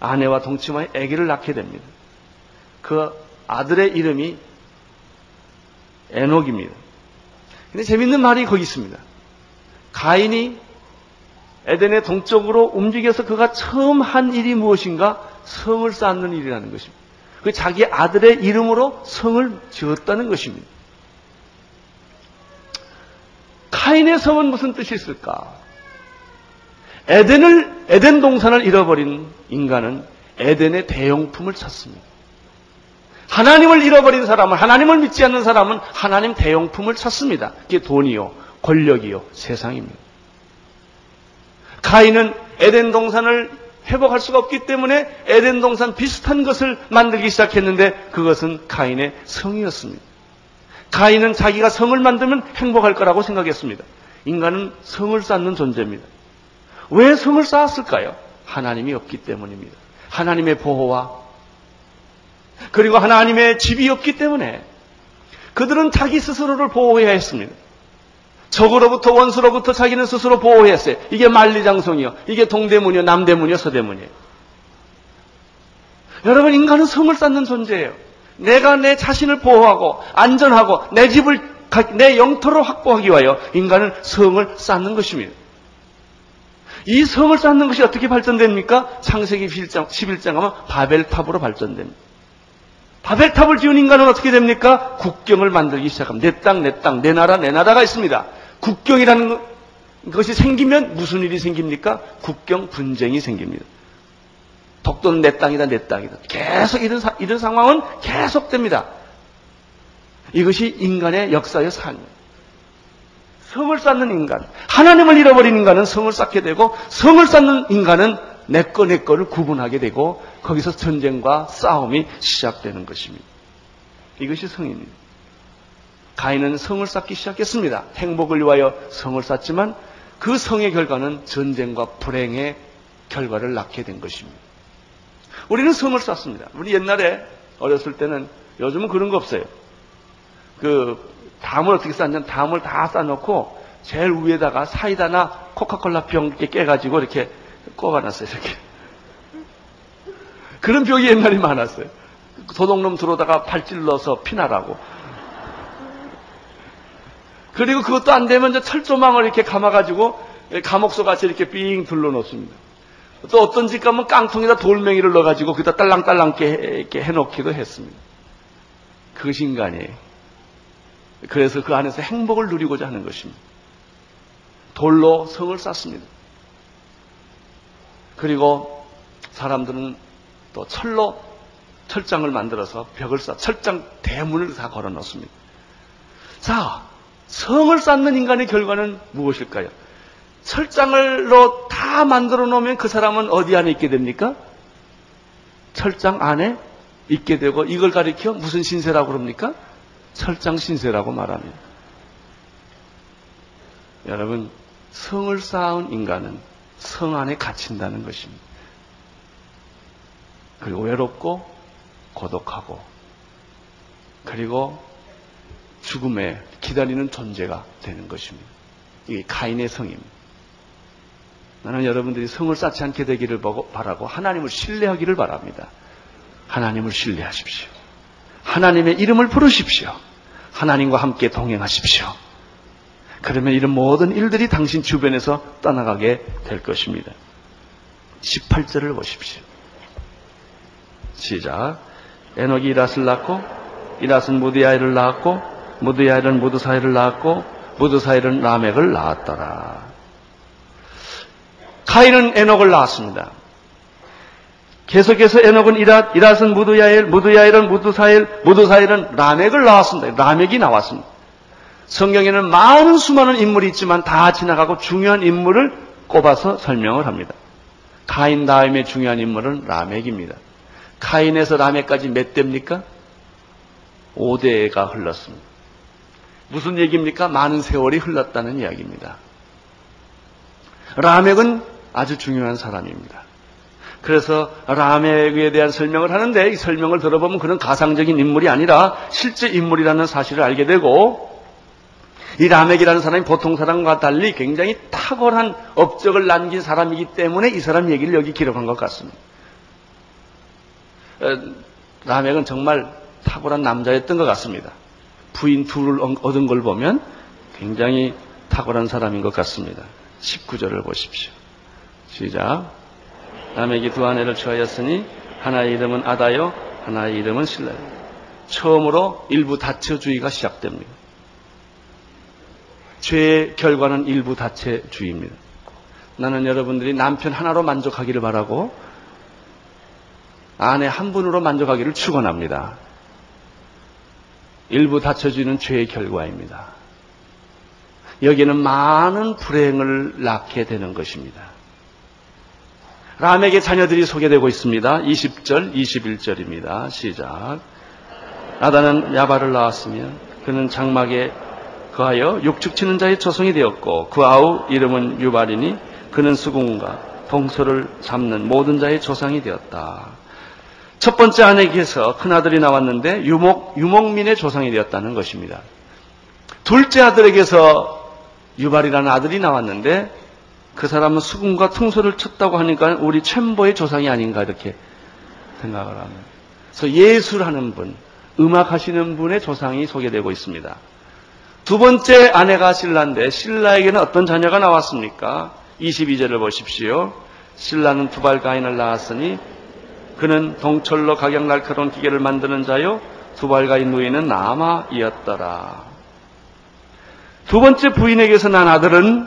아내와 0.00 0.42
동침하여 0.42 0.88
아기를 0.94 1.26
낳게 1.26 1.54
됩니다. 1.54 1.84
그 2.82 3.12
아들의 3.46 3.96
이름이 3.96 4.36
에녹입니다. 6.12 6.72
근데 7.72 7.84
재밌는 7.84 8.20
말이 8.20 8.44
거기 8.44 8.62
있습니다. 8.62 8.96
가인이 9.92 10.58
에덴의 11.66 12.04
동쪽으로 12.04 12.70
움직여서 12.72 13.24
그가 13.24 13.52
처음 13.52 14.00
한 14.00 14.32
일이 14.34 14.54
무엇인가? 14.54 15.28
성을 15.44 15.90
쌓는 15.92 16.32
일이라는 16.32 16.70
것입니다. 16.70 16.96
그 17.42 17.52
자기 17.52 17.84
아들의 17.84 18.42
이름으로 18.42 19.02
성을 19.04 19.60
지었다는 19.70 20.28
것입니다. 20.28 20.66
카인의 23.70 24.18
성은 24.18 24.46
무슨 24.46 24.72
뜻이 24.72 24.94
있을까? 24.94 25.54
에덴을, 27.08 27.84
에덴 27.88 28.20
동산을 28.20 28.64
잃어버린 28.64 29.26
인간은 29.48 30.04
에덴의 30.38 30.86
대용품을 30.88 31.54
찾습니다. 31.54 32.02
하나님을 33.28 33.82
잃어버린 33.82 34.26
사람은, 34.26 34.56
하나님을 34.56 34.98
믿지 34.98 35.24
않는 35.24 35.42
사람은 35.42 35.78
하나님 35.92 36.34
대용품을 36.34 36.94
찾습니다. 36.94 37.52
그게 37.62 37.80
돈이요, 37.80 38.32
권력이요, 38.62 39.22
세상입니다. 39.32 39.96
가인은 41.82 42.34
에덴 42.58 42.92
동산을 42.92 43.50
회복할 43.86 44.18
수가 44.18 44.38
없기 44.38 44.66
때문에 44.66 45.08
에덴 45.26 45.60
동산 45.60 45.94
비슷한 45.94 46.42
것을 46.42 46.78
만들기 46.88 47.30
시작했는데 47.30 48.08
그것은 48.12 48.66
가인의 48.66 49.12
성이었습니다. 49.24 50.02
가인은 50.90 51.34
자기가 51.34 51.68
성을 51.68 51.98
만들면 51.98 52.42
행복할 52.56 52.94
거라고 52.94 53.22
생각했습니다. 53.22 53.84
인간은 54.24 54.72
성을 54.82 55.20
쌓는 55.20 55.54
존재입니다. 55.54 56.04
왜 56.90 57.14
성을 57.14 57.42
쌓았을까요? 57.44 58.16
하나님이 58.44 58.94
없기 58.94 59.18
때문입니다. 59.18 59.76
하나님의 60.08 60.58
보호와 60.58 61.25
그리고 62.72 62.98
하나님의 62.98 63.58
집이 63.58 63.88
없기 63.88 64.16
때문에 64.16 64.62
그들은 65.54 65.90
자기 65.90 66.20
스스로를 66.20 66.68
보호해야 66.68 67.10
했습니다. 67.10 67.52
적으로부터 68.50 69.12
원수로부터 69.12 69.72
자기는 69.72 70.06
스스로 70.06 70.40
보호했어요. 70.40 70.96
이게 71.10 71.28
만리장성이요. 71.28 72.14
이게 72.26 72.46
동대문이요, 72.46 73.02
남대문이요, 73.02 73.56
서대문이에요. 73.56 74.08
여러분 76.24 76.54
인간은 76.54 76.86
성을 76.86 77.14
쌓는 77.14 77.44
존재예요. 77.44 77.92
내가 78.36 78.76
내 78.76 78.96
자신을 78.96 79.40
보호하고 79.40 80.02
안전하고 80.14 80.84
내 80.92 81.08
집을 81.08 81.40
내 81.94 82.16
영토를 82.16 82.62
확보하기 82.62 83.08
위하여 83.08 83.38
인간은 83.54 83.92
성을 84.02 84.54
쌓는 84.56 84.94
것입니다. 84.94 85.32
이 86.86 87.04
성을 87.04 87.36
쌓는 87.36 87.66
것이 87.68 87.82
어떻게 87.82 88.08
발전됩니까? 88.08 89.00
창세기 89.00 89.48
11장, 89.48 89.88
11장 89.88 90.34
하면 90.34 90.52
바벨탑으로 90.68 91.40
발전됩니다. 91.40 92.05
바벨탑을 93.06 93.58
지은 93.58 93.78
인간은 93.78 94.08
어떻게 94.08 94.32
됩니까? 94.32 94.96
국경을 94.98 95.48
만들기 95.48 95.88
시작합니다. 95.88 96.28
내 96.28 96.40
땅, 96.40 96.62
내 96.62 96.80
땅, 96.80 97.02
내 97.02 97.12
나라, 97.12 97.36
내 97.36 97.52
나라가 97.52 97.84
있습니다. 97.84 98.26
국경이라는 98.58 99.38
것이 100.12 100.34
생기면 100.34 100.96
무슨 100.96 101.22
일이 101.22 101.38
생깁니까? 101.38 102.00
국경 102.22 102.68
분쟁이 102.68 103.20
생깁니다. 103.20 103.64
독도는 104.82 105.20
내 105.20 105.38
땅이다, 105.38 105.66
내 105.66 105.86
땅이다. 105.86 106.16
계속 106.28 106.82
이런, 106.82 106.98
사, 106.98 107.14
이런 107.20 107.38
상황은 107.38 107.80
계속됩니다. 108.02 108.86
이것이 110.32 110.74
인간의 110.76 111.32
역사의 111.32 111.70
삶입니다. 111.70 112.10
성을 113.52 113.78
쌓는 113.78 114.10
인간, 114.10 114.44
하나님을 114.68 115.16
잃어버린 115.16 115.56
인간은 115.56 115.84
성을 115.84 116.10
쌓게 116.12 116.40
되고 116.40 116.76
성을 116.88 117.24
쌓는 117.24 117.66
인간은 117.70 118.16
내꺼 118.46 118.84
내꺼를 118.84 119.26
구분하게 119.26 119.78
되고 119.78 120.22
거기서 120.42 120.72
전쟁과 120.72 121.46
싸움이 121.46 122.06
시작되는 122.20 122.86
것입니다. 122.86 123.24
이것이 124.18 124.48
성입니다. 124.48 124.90
가인은 126.16 126.56
성을 126.56 126.86
쌓기 126.86 127.14
시작했습니다. 127.14 127.84
행복을 127.96 128.38
위하여 128.38 128.74
성을 128.90 129.22
쌓지만 129.22 129.74
그 130.18 130.38
성의 130.38 130.72
결과는 130.72 131.26
전쟁과 131.26 131.86
불행의 131.98 132.56
결과를 133.08 133.52
낳게 133.54 133.82
된 133.82 134.00
것입니다. 134.00 134.38
우리는 135.48 135.72
성을 135.72 135.98
쌓습니다. 136.00 136.46
우리 136.54 136.72
옛날에 136.72 137.24
어렸을 137.58 137.92
때는 137.94 138.28
요즘은 138.58 138.88
그런 138.88 139.10
거 139.10 139.18
없어요. 139.18 139.42
그 140.58 141.12
담을 141.42 141.74
어떻게 141.74 141.92
쌓냐면 141.92 142.24
담을 142.26 142.62
다 142.62 142.86
쌓아놓고 142.86 143.56
제일 143.82 144.12
위에다가 144.12 144.64
사이다나 144.64 145.48
코카콜라 145.54 146.06
병 146.06 146.26
이렇게 146.26 146.46
깨가지고 146.46 146.98
이렇게 146.98 147.30
꼽아놨어요. 147.74 148.28
이렇게. 148.28 148.50
그런 150.60 150.84
벽이 150.84 151.08
옛날에 151.08 151.38
많았어요. 151.38 151.86
도둑놈 152.54 152.96
들어오다가 152.96 153.42
발찔러서 153.44 154.22
피나라고. 154.22 154.76
그리고 157.54 157.82
그것도 157.82 158.12
안 158.12 158.26
되면 158.26 158.62
철조망을 158.62 159.24
이렇게 159.24 159.42
감아가지고 159.42 160.18
감옥소 160.62 161.04
같이 161.04 161.26
이렇게 161.26 161.48
삥 161.48 161.84
둘러놓습니다. 161.84 162.54
또 163.30 163.40
어떤 163.40 163.66
집 163.66 163.82
가면 163.82 164.06
깡통에다 164.06 164.56
돌멩이를 164.56 165.12
넣어가지고 165.12 165.52
거기다 165.52 165.76
딸랑딸랑 165.76 166.34
이렇게 166.38 167.02
해놓기도 167.02 167.52
했습니다. 167.54 167.96
그것이 169.14 169.44
인간이에요. 169.44 169.88
그래서 171.28 171.64
그 171.64 171.74
안에서 171.74 172.02
행복을 172.02 172.48
누리고자 172.48 172.86
하는 172.86 173.04
것입니다. 173.04 173.40
돌로 174.74 175.24
성을 175.24 175.58
쌓습니다. 175.58 176.04
그리고 178.16 178.86
사람들은 179.32 179.96
또 180.52 180.66
철로 180.66 181.20
철장을 181.88 182.28
만들어서 182.30 182.86
벽을 182.96 183.18
쌓, 183.18 183.36
철장 183.36 183.84
대문을 184.02 184.54
다 184.54 184.70
걸어 184.70 184.88
놓습니다. 184.90 185.30
자, 186.40 186.82
성을 187.28 187.78
쌓는 187.78 188.16
인간의 188.16 188.46
결과는 188.46 188.98
무엇일까요? 189.12 189.68
철장을로 190.42 191.68
다 191.68 192.04
만들어 192.04 192.46
놓으면 192.46 192.76
그 192.76 192.88
사람은 192.88 193.30
어디 193.30 193.56
안에 193.56 193.70
있게 193.72 193.88
됩니까? 193.88 194.34
철장 195.74 196.22
안에 196.22 196.56
있게 197.08 197.38
되고 197.38 197.64
이걸 197.64 197.90
가리켜 197.90 198.32
무슨 198.32 198.62
신세라고 198.62 199.08
그럽니까? 199.08 199.54
철장 200.14 200.56
신세라고 200.56 201.12
말합니다. 201.12 201.56
여러분, 204.06 204.50
성을 204.92 205.38
쌓은 205.38 205.92
인간은 205.92 206.38
성 206.78 207.16
안에 207.16 207.36
갇힌다는 207.36 208.04
것입니다. 208.04 208.42
그리고 210.60 210.82
외롭고 210.82 211.48
고독하고 212.14 212.80
그리고 214.24 214.82
죽음에 215.82 216.42
기다리는 216.60 217.10
존재가 217.10 217.64
되는 217.82 218.08
것입니다. 218.08 218.46
이게 219.06 219.22
가인의 219.26 219.68
성입니다. 219.68 220.16
나는 221.62 221.84
여러분들이 221.84 222.26
성을 222.26 222.54
쌓지 222.54 222.84
않게 222.84 223.04
되기를 223.04 223.40
바라고 223.72 224.06
하나님을 224.06 224.48
신뢰하기를 224.48 225.16
바랍니다. 225.16 225.68
하나님을 226.48 226.92
신뢰하십시오. 226.92 227.68
하나님의 228.44 228.94
이름을 229.00 229.28
부르십시오. 229.28 229.92
하나님과 230.52 230.96
함께 230.96 231.28
동행하십시오. 231.28 232.06
그러면 233.26 233.54
이런 233.54 233.72
모든 233.72 234.14
일들이 234.14 234.48
당신 234.48 234.84
주변에서 234.84 235.42
떠나가게 235.60 236.24
될 236.44 236.62
것입니다. 236.62 237.10
18절을 238.20 238.94
보십시오. 238.94 239.42
시작. 241.16 241.78
에녹이 242.36 242.68
이라스를 242.68 243.04
낳고 243.04 243.42
이라스는 244.00 244.38
무디아이를 244.38 244.94
낳았고 244.94 245.42
무디아이는 245.80 246.38
무드사이를 246.38 246.92
낳았고 246.92 247.44
무드사이는 247.78 248.42
라멕을 248.42 248.92
낳았더라. 248.92 249.86
카인은 251.84 252.38
에녹을 252.38 252.70
낳았습니다. 252.70 253.32
계속해서 254.86 255.40
에녹은 255.40 255.78
이라, 255.78 256.12
이라스는 256.14 256.54
무드야일, 256.54 257.06
무드야일은 257.06 257.70
무드사일, 257.70 258.28
무드사일은 258.44 259.16
라멕을 259.16 259.64
낳았습니다. 259.64 260.14
라멕이 260.16 260.58
나왔습니다. 260.58 261.15
성경에는 261.86 262.48
많은 262.50 262.98
수많은 262.98 263.36
인물이 263.36 263.68
있지만 263.68 264.02
다 264.02 264.32
지나가고 264.32 264.78
중요한 264.78 265.22
인물을 265.22 265.72
꼽아서 266.08 266.58
설명을 266.58 267.06
합니다. 267.06 267.32
카인 268.06 268.46
다음에 268.46 268.84
중요한 268.84 269.18
인물은 269.18 269.64
라멕입니다. 269.66 270.36
카인에서 271.00 271.56
라멕까지 271.56 272.08
몇 272.08 272.34
대입니까? 272.34 272.82
5대가 274.16 274.94
흘렀습니다. 274.94 275.44
무슨 276.48 276.78
얘기입니까? 276.78 277.28
많은 277.28 277.62
세월이 277.62 277.98
흘렀다는 277.98 278.60
이야기입니다. 278.60 279.16
라멕은 280.96 281.62
아주 281.92 282.18
중요한 282.18 282.56
사람입니다. 282.56 283.22
그래서 284.02 284.52
라멕에 284.68 285.50
대한 285.50 285.70
설명을 285.70 286.12
하는데 286.12 286.48
이 286.50 286.54
설명을 286.54 287.00
들어보면 287.00 287.40
그런 287.40 287.58
가상적인 287.58 288.18
인물이 288.18 288.48
아니라 288.48 288.96
실제 289.10 289.48
인물이라는 289.48 290.06
사실을 290.06 290.44
알게 290.44 290.66
되고 290.66 291.25
이 292.38 292.48
라멕이라는 292.48 293.00
사람이 293.00 293.24
보통 293.24 293.56
사람과 293.56 293.98
달리 293.98 294.32
굉장히 294.32 294.78
탁월한 294.90 295.54
업적을 295.74 296.26
남긴 296.26 296.60
사람이기 296.60 297.06
때문에 297.16 297.48
이 297.48 297.60
사람 297.60 297.90
얘기를 297.90 298.14
여기 298.14 298.32
기록한 298.32 298.66
것 298.66 298.76
같습니다. 298.76 299.16
라멕은 302.04 302.44
정말 302.44 302.92
탁월한 303.24 303.62
남자였던 303.62 304.18
것 304.18 304.24
같습니다. 304.26 304.72
부인 305.32 305.64
둘을 305.64 305.98
얻은 306.00 306.46
걸 306.46 306.62
보면 306.62 307.00
굉장히 307.58 308.14
탁월한 308.48 308.86
사람인 308.86 309.22
것 309.22 309.32
같습니다. 309.32 309.82
19절을 310.20 310.84
보십시오. 310.84 311.32
시작. 312.08 312.72
라멕이 313.54 313.90
두 313.90 314.04
아내를 314.06 314.34
취하였으니 314.34 315.04
하나의 315.40 315.72
이름은 315.72 316.02
아다요, 316.04 316.52
하나의 316.84 317.16
이름은 317.16 317.46
실라요. 317.46 317.76
처음으로 318.48 319.26
일부 319.30 319.58
다처주의가 319.58 320.28
시작됩니다. 320.28 320.95
죄의 323.06 323.54
결과는 323.54 324.08
일부 324.08 324.34
다체주의입니다. 324.34 325.32
나는 326.16 326.44
여러분들이 326.44 326.92
남편 326.92 327.32
하나로 327.32 327.62
만족하기를 327.62 328.20
바라고 328.20 328.74
아내 330.58 330.88
한 330.88 331.12
분으로 331.12 331.40
만족하기를 331.40 331.94
축원합니다. 331.94 332.76
일부 334.70 334.98
다쳐주는 334.98 335.60
죄의 335.60 335.86
결과입니다. 335.86 336.66
여기는 338.24 338.56
많은 338.56 339.36
불행을 339.36 340.24
낳게 340.24 340.64
되는 340.64 340.92
것입니다. 340.92 341.42
람에게 343.20 343.60
자녀들이 343.60 344.04
소개되고 344.04 344.48
있습니다. 344.48 345.02
20절, 345.02 345.74
21절입니다. 345.74 346.90
시작. 346.90 347.60
아다는 348.58 349.14
야발을 349.14 349.52
낳았으며 349.52 350.08
그는 350.44 350.68
장막에 350.68 351.45
거하여 351.96 352.40
육축치는 352.42 352.98
자의 352.98 353.18
조성이 353.18 353.54
되었고 353.54 354.08
그 354.10 354.24
아우 354.24 354.66
이름은 354.68 355.20
유발이니 355.20 355.76
그는 356.12 356.34
수궁과 356.34 357.26
동서를 357.28 357.88
잡는 358.02 358.46
모든 358.46 358.78
자의 358.78 359.00
조상이 359.00 359.42
되었다. 359.42 360.08
첫 360.98 361.16
번째 361.16 361.42
아내에게서 361.42 362.16
큰 362.18 362.32
아들이 362.32 362.58
나왔는데 362.58 363.24
유목 363.24 363.74
유목민의 363.78 364.36
조상이 364.36 364.70
되었다는 364.70 365.14
것입니다. 365.14 365.60
둘째 366.64 367.00
아들에게서 367.00 368.12
유발이라는 368.58 369.10
아들이 369.10 369.38
나왔는데 369.38 370.10
그 370.74 370.88
사람은 370.88 371.20
수군과 371.20 371.70
퉁소를 371.70 372.18
쳤다고 372.18 372.58
하니까 372.58 372.98
우리 373.00 373.22
챔버의 373.22 373.74
조상이 373.74 374.08
아닌가 374.10 374.42
이렇게 374.42 374.74
생각을 375.62 375.92
합니다. 375.96 376.22
그래서 376.70 376.90
예술하는 376.90 377.74
분, 377.74 377.96
음악하시는 378.38 379.16
분의 379.16 379.40
조상이 379.40 379.86
소개되고 379.86 380.30
있습니다. 380.30 380.76
두 381.66 381.78
번째 381.78 382.30
아내가 382.30 382.72
신라인데 382.72 383.28
신라에게는 383.30 384.00
어떤 384.00 384.24
자녀가 384.24 384.60
나왔습니까? 384.60 385.52
22절을 385.80 386.38
보십시오. 386.38 387.12
신라는 387.56 388.10
두발 388.10 388.40
가인을 388.40 388.76
낳았으니 388.76 389.36
그는 390.16 390.56
동철로 390.58 391.16
각양 391.16 391.48
날카로운 391.48 391.90
기계를 391.90 392.20
만드는 392.20 392.62
자요 392.62 393.00
두발 393.34 393.66
가인 393.66 393.90
누이는 393.90 394.28
나마이었더라. 394.28 395.84
두 397.48 397.60
번째 397.60 397.88
부인에게서 397.94 398.48
난 398.48 398.68
아들은 398.68 399.26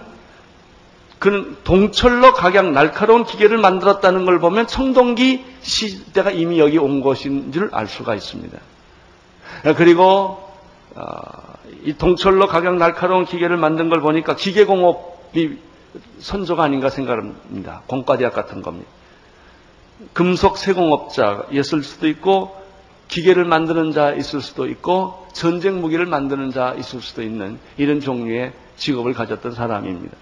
그는 1.19 1.57
동철로 1.65 2.33
각양 2.33 2.71
날카로운 2.73 3.25
기계를 3.25 3.57
만들었다는 3.57 4.25
걸 4.25 4.39
보면 4.39 4.65
청동기 4.67 5.43
시대가 5.59 6.31
이미 6.31 6.57
여기 6.57 6.77
온 6.77 7.01
것인 7.01 7.51
줄 7.51 7.69
알 7.73 7.87
수가 7.87 8.15
있습니다. 8.15 8.57
그리고 9.75 10.41
어, 10.95 11.48
이 11.83 11.93
동철로 11.93 12.47
각양 12.47 12.77
날카로운 12.77 13.25
기계를 13.25 13.57
만든 13.57 13.89
걸 13.89 14.01
보니까 14.01 14.35
기계공업이 14.35 15.57
선조가 16.19 16.63
아닌가 16.63 16.89
생각합니다. 16.89 17.81
공과대학 17.87 18.33
같은 18.33 18.61
겁니다. 18.61 18.89
금속 20.13 20.57
세공업자였을 20.57 21.83
수도 21.83 22.07
있고 22.07 22.55
기계를 23.07 23.43
만드는 23.45 23.91
자 23.91 24.13
있을 24.13 24.41
수도 24.41 24.67
있고 24.67 25.27
전쟁 25.33 25.81
무기를 25.81 26.05
만드는 26.05 26.51
자 26.51 26.75
있을 26.77 27.01
수도 27.01 27.21
있는 27.23 27.59
이런 27.77 27.99
종류의 28.01 28.53
직업을 28.77 29.13
가졌던 29.13 29.53
사람입니다. 29.53 30.15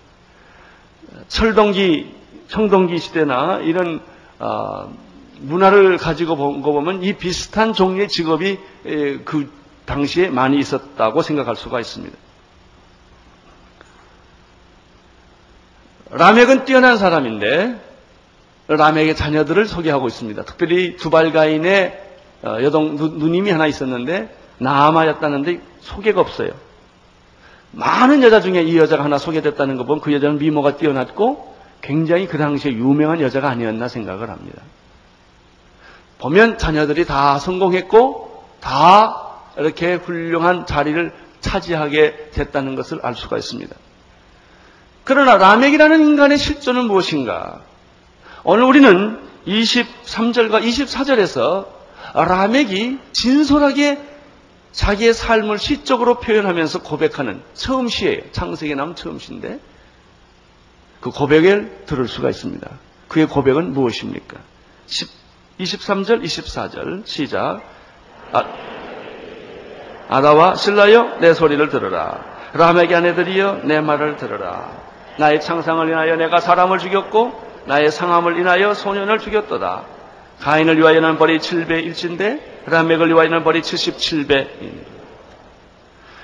철동기, 1.27 2.13
청동기 2.47 2.97
시대나 2.97 3.59
이런 3.59 4.01
어, 4.39 4.89
문화를 5.39 5.97
가지고 5.97 6.35
본 6.35 6.61
거 6.61 6.71
보면 6.71 7.03
이 7.03 7.13
비슷한 7.13 7.73
종류의 7.73 8.07
직업이 8.07 8.57
그 8.83 9.51
당시에 9.87 10.29
많이 10.29 10.59
있었다고 10.59 11.23
생각할 11.23 11.55
수가 11.55 11.79
있습니다. 11.79 12.15
라멕은 16.11 16.65
뛰어난 16.65 16.97
사람인데 16.97 17.81
라멕의 18.67 19.15
자녀들을 19.15 19.65
소개하고 19.65 20.07
있습니다. 20.07 20.43
특별히 20.43 20.97
두발가인의 20.97 22.03
어, 22.43 22.57
여동 22.61 22.95
누님이 22.95 23.49
하나 23.49 23.65
있었는데 23.65 24.35
나아마였다는데 24.59 25.61
소개가 25.79 26.21
없어요. 26.21 26.51
많은 27.71 28.23
여자 28.23 28.41
중에 28.41 28.61
이 28.63 28.77
여자가 28.77 29.03
하나 29.03 29.17
소개됐다는 29.17 29.77
거 29.77 29.85
보면 29.85 30.01
그 30.01 30.13
여자는 30.13 30.37
미모가 30.37 30.77
뛰어났고 30.77 31.55
굉장히 31.81 32.27
그 32.27 32.37
당시에 32.37 32.73
유명한 32.73 33.21
여자가 33.21 33.49
아니었나 33.49 33.87
생각을 33.87 34.29
합니다. 34.29 34.61
보면 36.19 36.57
자녀들이 36.57 37.05
다 37.05 37.39
성공했고 37.39 38.45
다 38.59 39.26
이렇게 39.57 39.95
훌륭한 39.95 40.65
자리를 40.65 41.11
차지하게 41.39 42.31
됐다는 42.31 42.75
것을 42.75 42.99
알 43.03 43.15
수가 43.15 43.37
있습니다. 43.37 43.75
그러나 45.03 45.37
라멕이라는 45.37 46.01
인간의 46.01 46.37
실존은 46.37 46.85
무엇인가? 46.85 47.61
오늘 48.43 48.63
우리는 48.63 49.19
23절과 49.45 50.61
24절에서 50.63 51.67
라멕이 52.13 52.99
진솔하게 53.13 53.99
자기의 54.71 55.13
삶을 55.13 55.57
시적으로 55.57 56.19
표현하면서 56.19 56.83
고백하는 56.83 57.41
처음 57.53 57.87
시예요. 57.87 58.21
창세기 58.31 58.75
나온 58.75 58.95
처음 58.95 59.17
시인데 59.17 59.59
그 60.99 61.09
고백을 61.09 61.83
들을 61.85 62.07
수가 62.07 62.29
있습니다. 62.29 62.69
그의 63.07 63.27
고백은 63.27 63.73
무엇입니까? 63.73 64.37
23절, 65.59 66.23
24절 66.23 67.07
시작. 67.07 67.61
아, 68.33 68.43
아다와 70.09 70.55
신라여 70.55 71.17
내 71.19 71.33
소리를 71.33 71.69
들으라. 71.69 72.19
라멕의 72.53 72.95
아내들이여 72.95 73.61
내 73.63 73.81
말을 73.81 74.15
들으라. 74.15 74.71
나의 75.17 75.41
창상을 75.41 75.87
인하여 75.89 76.15
내가 76.15 76.39
사람을 76.39 76.79
죽였고 76.79 77.47
나의 77.65 77.91
상함을 77.91 78.37
인하여 78.39 78.73
소년을 78.73 79.19
죽였도다. 79.19 79.83
가인을 80.39 80.77
위하여는 80.77 81.17
벌이 81.17 81.39
7배 81.39 81.83
일진데 81.83 82.63
라멕을 82.67 83.09
위하여는 83.09 83.43
벌이 83.43 83.61
77배. 83.61 84.47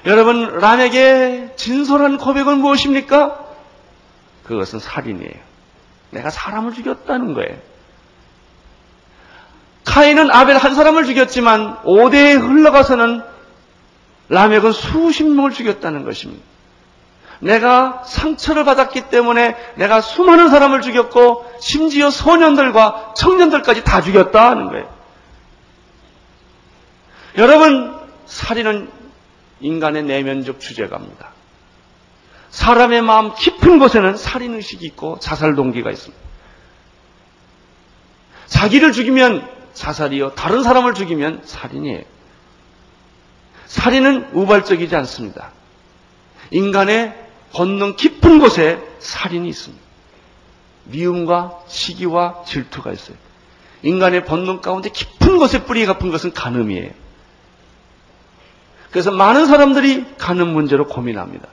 여러분 0.05 0.59
라멕의 0.59 1.53
진솔한 1.55 2.17
고백은 2.17 2.59
무엇입니까? 2.59 3.39
그것은 4.45 4.79
살인이에요. 4.79 5.53
내가 6.11 6.29
사람을 6.29 6.73
죽였다는 6.73 7.33
거예요. 7.33 7.57
카인은 9.85 10.31
아벨 10.31 10.57
한 10.57 10.75
사람을 10.75 11.05
죽였지만 11.05 11.83
5대에 11.83 12.39
흘러가서는 12.39 13.32
라멕은 14.33 14.71
수십 14.71 15.23
명을 15.25 15.51
죽였다는 15.51 16.03
것입니다. 16.05 16.43
내가 17.39 18.03
상처를 18.05 18.63
받았기 18.63 19.09
때문에 19.09 19.55
내가 19.75 20.01
수많은 20.01 20.49
사람을 20.49 20.81
죽였고 20.81 21.45
심지어 21.59 22.09
소년들과 22.09 23.13
청년들까지 23.15 23.83
다 23.83 24.01
죽였다 24.01 24.49
하는 24.49 24.69
거예요. 24.69 24.91
여러분, 27.37 27.95
살인은 28.25 28.89
인간의 29.59 30.03
내면적 30.03 30.59
주제가입니다. 30.59 31.31
사람의 32.49 33.01
마음 33.01 33.33
깊은 33.35 33.79
곳에는 33.79 34.15
살인 34.17 34.55
의식이 34.55 34.85
있고 34.87 35.19
자살 35.19 35.55
동기가 35.55 35.91
있습니다. 35.91 36.23
자기를 38.47 38.91
죽이면 38.93 39.47
자살이요. 39.73 40.33
다른 40.33 40.63
사람을 40.63 40.93
죽이면 40.93 41.41
살인이에요. 41.45 42.12
살인은 43.73 44.29
우발적이지 44.33 44.95
않습니다. 44.97 45.51
인간의 46.51 47.15
본능 47.53 47.95
깊은 47.95 48.37
곳에 48.37 48.79
살인이 48.99 49.49
있습니다. 49.49 49.83
미움과 50.83 51.59
시기와 51.65 52.43
질투가 52.45 52.91
있어요. 52.91 53.17
인간의 53.81 54.25
본능 54.25 54.61
가운데 54.61 54.89
깊은 54.89 55.39
곳에 55.39 55.63
뿌리 55.63 55.87
가쁜 55.87 56.11
것은 56.11 56.33
간음이에요. 56.33 56.91
그래서 58.91 59.09
많은 59.09 59.47
사람들이 59.47 60.05
간음 60.19 60.49
문제로 60.49 60.85
고민합니다. 60.85 61.47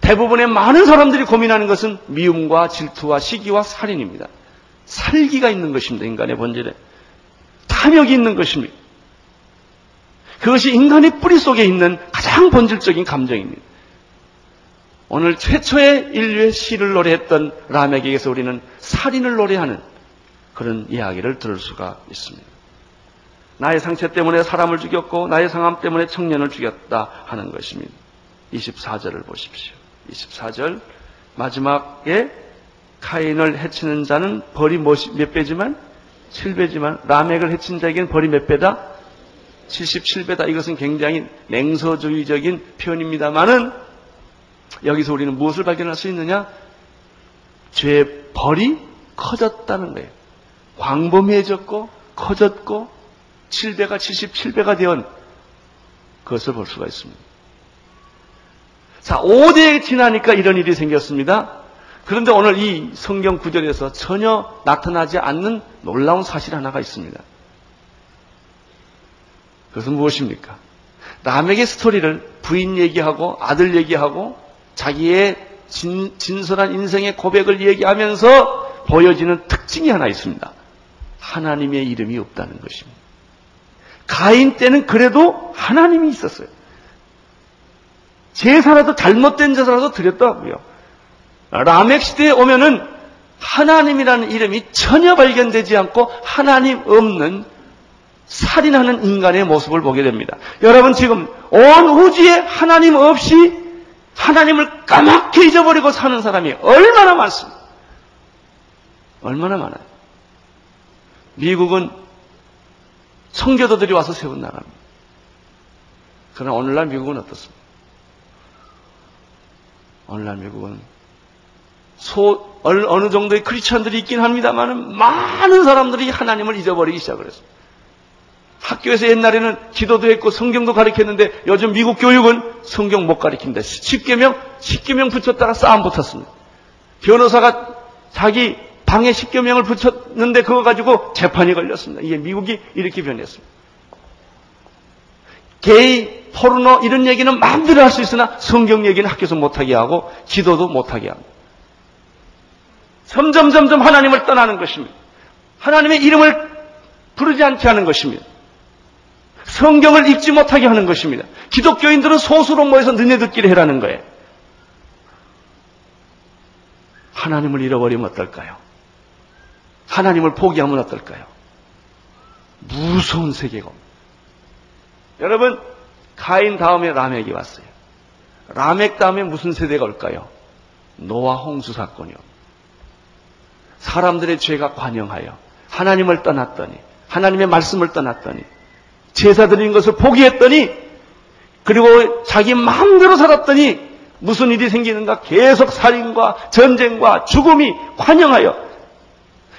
대부분의 0.00 0.46
많은 0.46 0.86
사람들이 0.86 1.24
고민하는 1.24 1.66
것은 1.66 1.98
미움과 2.06 2.68
질투와 2.68 3.18
시기와 3.18 3.64
살인입니다. 3.64 4.28
살기가 4.86 5.50
있는 5.50 5.72
것입니다. 5.72 6.06
인간의 6.06 6.36
본질에. 6.36 6.72
탐욕이 7.66 8.12
있는 8.12 8.36
것입니다. 8.36 8.72
그것이 10.40 10.72
인간의 10.72 11.20
뿌리 11.20 11.38
속에 11.38 11.64
있는 11.64 11.98
가장 12.12 12.50
본질적인 12.50 13.04
감정입니다. 13.04 13.60
오늘 15.08 15.36
최초의 15.36 16.10
인류의 16.12 16.52
시를 16.52 16.92
노래했던 16.92 17.52
라멕에게서 17.68 18.30
우리는 18.30 18.60
살인을 18.78 19.36
노래하는 19.36 19.80
그런 20.54 20.86
이야기를 20.90 21.38
들을 21.38 21.56
수가 21.58 21.98
있습니다. 22.10 22.46
나의 23.56 23.80
상처 23.80 24.08
때문에 24.08 24.42
사람을 24.42 24.78
죽였고 24.78 25.28
나의 25.28 25.48
상함 25.48 25.80
때문에 25.80 26.06
청년을 26.06 26.50
죽였다 26.50 27.10
하는 27.26 27.50
것입니다. 27.50 27.90
24절을 28.52 29.26
보십시오. 29.26 29.74
24절 30.10 30.80
마지막에 31.34 32.30
카인을 33.00 33.58
해치는 33.58 34.04
자는 34.04 34.42
벌이 34.54 34.78
몇 34.78 35.32
배지만 35.32 35.76
7배지만 36.32 37.06
라멕을 37.06 37.50
해친 37.52 37.80
자에게는 37.80 38.08
벌이 38.08 38.28
몇 38.28 38.46
배다? 38.46 38.97
77배다. 39.68 40.48
이것은 40.48 40.76
굉장히 40.76 41.26
냉소주의적인 41.48 42.74
표현입니다만은 42.78 43.72
여기서 44.84 45.12
우리는 45.12 45.36
무엇을 45.36 45.64
발견할 45.64 45.94
수 45.94 46.08
있느냐? 46.08 46.48
죄의 47.72 48.24
벌이 48.34 48.78
커졌다는 49.16 49.94
거예요. 49.94 50.08
광범위해졌고 50.78 51.88
커졌고 52.14 52.88
7배가 53.50 53.96
77배가 53.96 54.76
되온 54.76 55.06
그것을 56.24 56.52
볼 56.52 56.66
수가 56.66 56.86
있습니다. 56.86 57.20
자, 59.00 59.20
5대에 59.20 59.82
지나니까 59.82 60.34
이런 60.34 60.56
일이 60.56 60.74
생겼습니다. 60.74 61.62
그런데 62.04 62.30
오늘 62.30 62.58
이 62.58 62.90
성경 62.94 63.38
구절에서 63.38 63.92
전혀 63.92 64.60
나타나지 64.64 65.18
않는 65.18 65.62
놀라운 65.82 66.22
사실 66.22 66.54
하나가 66.54 66.80
있습니다. 66.80 67.20
그것은 69.78 69.94
무엇입니까? 69.94 70.56
남에게 71.22 71.64
스토리를 71.64 72.28
부인 72.42 72.76
얘기하고 72.76 73.36
아들 73.40 73.76
얘기하고 73.76 74.36
자기의 74.74 75.36
진, 75.68 76.18
진솔한 76.18 76.72
인생의 76.72 77.16
고백을 77.16 77.60
얘기하면서 77.60 78.84
보여지는 78.88 79.46
특징이 79.46 79.90
하나 79.90 80.06
있습니다. 80.06 80.52
하나님의 81.20 81.86
이름이 81.88 82.18
없다는 82.18 82.60
것입니다. 82.60 82.98
가인 84.06 84.56
때는 84.56 84.86
그래도 84.86 85.52
하나님이 85.54 86.08
있었어요. 86.08 86.48
제사라도 88.32 88.94
잘못된 88.94 89.54
제사라도 89.54 89.92
드렸다고요. 89.92 90.54
라멕 91.50 92.02
시대에 92.02 92.30
오면은 92.30 92.84
하나님이라는 93.38 94.30
이름이 94.30 94.72
전혀 94.72 95.14
발견되지 95.14 95.76
않고 95.76 96.10
하나님 96.24 96.82
없는 96.86 97.44
살인하는 98.28 99.04
인간의 99.04 99.44
모습을 99.44 99.80
보게 99.80 100.02
됩니다. 100.02 100.36
여러분 100.62 100.92
지금 100.92 101.28
온 101.50 101.88
우주에 101.88 102.38
하나님 102.40 102.94
없이 102.94 103.66
하나님을 104.14 104.84
까맣게 104.84 105.46
잊어버리고 105.46 105.90
사는 105.90 106.20
사람이 106.20 106.56
얼마나 106.60 107.14
많습니까? 107.14 107.58
얼마나 109.22 109.56
많아요. 109.56 109.80
미국은 111.36 111.90
성교도들이 113.32 113.92
와서 113.92 114.12
세운 114.12 114.40
나라입니다. 114.40 114.78
그러나 116.34 116.52
오늘날 116.52 116.86
미국은 116.86 117.18
어떻습니까? 117.18 117.58
오늘날 120.08 120.36
미국은 120.36 120.80
소, 121.96 122.60
어느 122.62 123.10
정도의 123.10 123.42
크리스천들이 123.42 123.98
있긴 124.00 124.20
합니다만 124.20 124.96
많은 124.96 125.64
사람들이 125.64 126.10
하나님을 126.10 126.56
잊어버리기 126.56 126.98
시작을 126.98 127.26
했습니다. 127.26 127.47
학교에서 128.60 129.08
옛날에는 129.08 129.56
기도도 129.72 130.10
했고 130.10 130.30
성경도 130.30 130.74
가르쳤는데 130.74 131.42
요즘 131.46 131.72
미국 131.72 131.98
교육은 131.98 132.42
성경 132.64 133.06
못 133.06 133.18
가르칩니다. 133.18 133.60
10개명, 133.60 134.36
10개명 134.60 135.10
붙였다가 135.10 135.54
싸움 135.54 135.82
붙었습니다. 135.82 136.30
변호사가 137.02 137.74
자기 138.12 138.56
방에 138.84 139.12
10개명을 139.12 139.64
붙였는데 139.64 140.42
그거 140.42 140.62
가지고 140.62 141.12
재판이 141.14 141.54
걸렸습니다. 141.54 142.02
이게 142.02 142.16
미국이 142.16 142.58
이렇게 142.74 143.02
변했습니다. 143.02 143.46
게이, 145.60 146.30
포르노 146.34 146.80
이런 146.84 147.06
얘기는 147.06 147.38
마음대로 147.38 147.82
할 147.82 147.90
수 147.90 148.00
있으나 148.00 148.36
성경 148.38 148.86
얘기는 148.86 149.08
학교에서 149.08 149.34
못하게 149.34 149.74
하고 149.74 150.10
기도도 150.26 150.68
못하게 150.68 151.08
합니다. 151.08 151.28
점점 153.06 153.50
점점 153.50 153.80
하나님을 153.82 154.24
떠나는 154.26 154.58
것입니다. 154.58 154.94
하나님의 155.58 156.02
이름을 156.02 156.48
부르지 157.16 157.42
않게 157.42 157.66
하는 157.66 157.84
것입니다. 157.84 158.24
성경을 159.48 160.08
읽지 160.08 160.32
못하게 160.32 160.66
하는 160.66 160.86
것입니다. 160.86 161.24
기독교인들은 161.50 162.18
소수로 162.18 162.64
모여서 162.66 162.92
너네들끼리 162.92 163.48
해라는 163.48 163.80
거예요. 163.80 164.00
하나님을 167.14 167.60
잃어버리면 167.62 168.10
어떨까요? 168.10 168.56
하나님을 169.88 170.34
포기하면 170.34 170.78
어떨까요? 170.80 171.24
무서운 172.60 173.32
세계가. 173.32 173.70
여러분, 175.20 175.60
가인 176.16 176.58
다음에 176.58 176.92
라멕이 176.92 177.32
왔어요. 177.32 177.66
라멕 178.54 178.98
다음에 178.98 179.24
무슨 179.24 179.52
세대가 179.52 179.84
올까요? 179.84 180.28
노아 180.96 181.36
홍수 181.36 181.72
사건이요. 181.72 182.16
사람들의 183.78 184.38
죄가 184.38 184.74
관영하여 184.74 185.36
하나님을 185.70 186.22
떠났더니 186.22 186.78
하나님의 187.08 187.46
말씀을 187.46 187.92
떠났더니 187.92 188.42
제사 189.18 189.48
드리는 189.48 189.72
것을 189.72 189.94
포기했더니 189.96 190.70
그리고 191.64 192.22
자기 192.22 192.54
마음대로 192.54 193.16
살았더니 193.16 193.88
무슨 194.20 194.50
일이 194.50 194.68
생기는가? 194.68 195.20
계속 195.20 195.70
살인과 195.70 196.50
전쟁과 196.50 197.24
죽음이 197.24 197.74
관영하여 197.96 198.56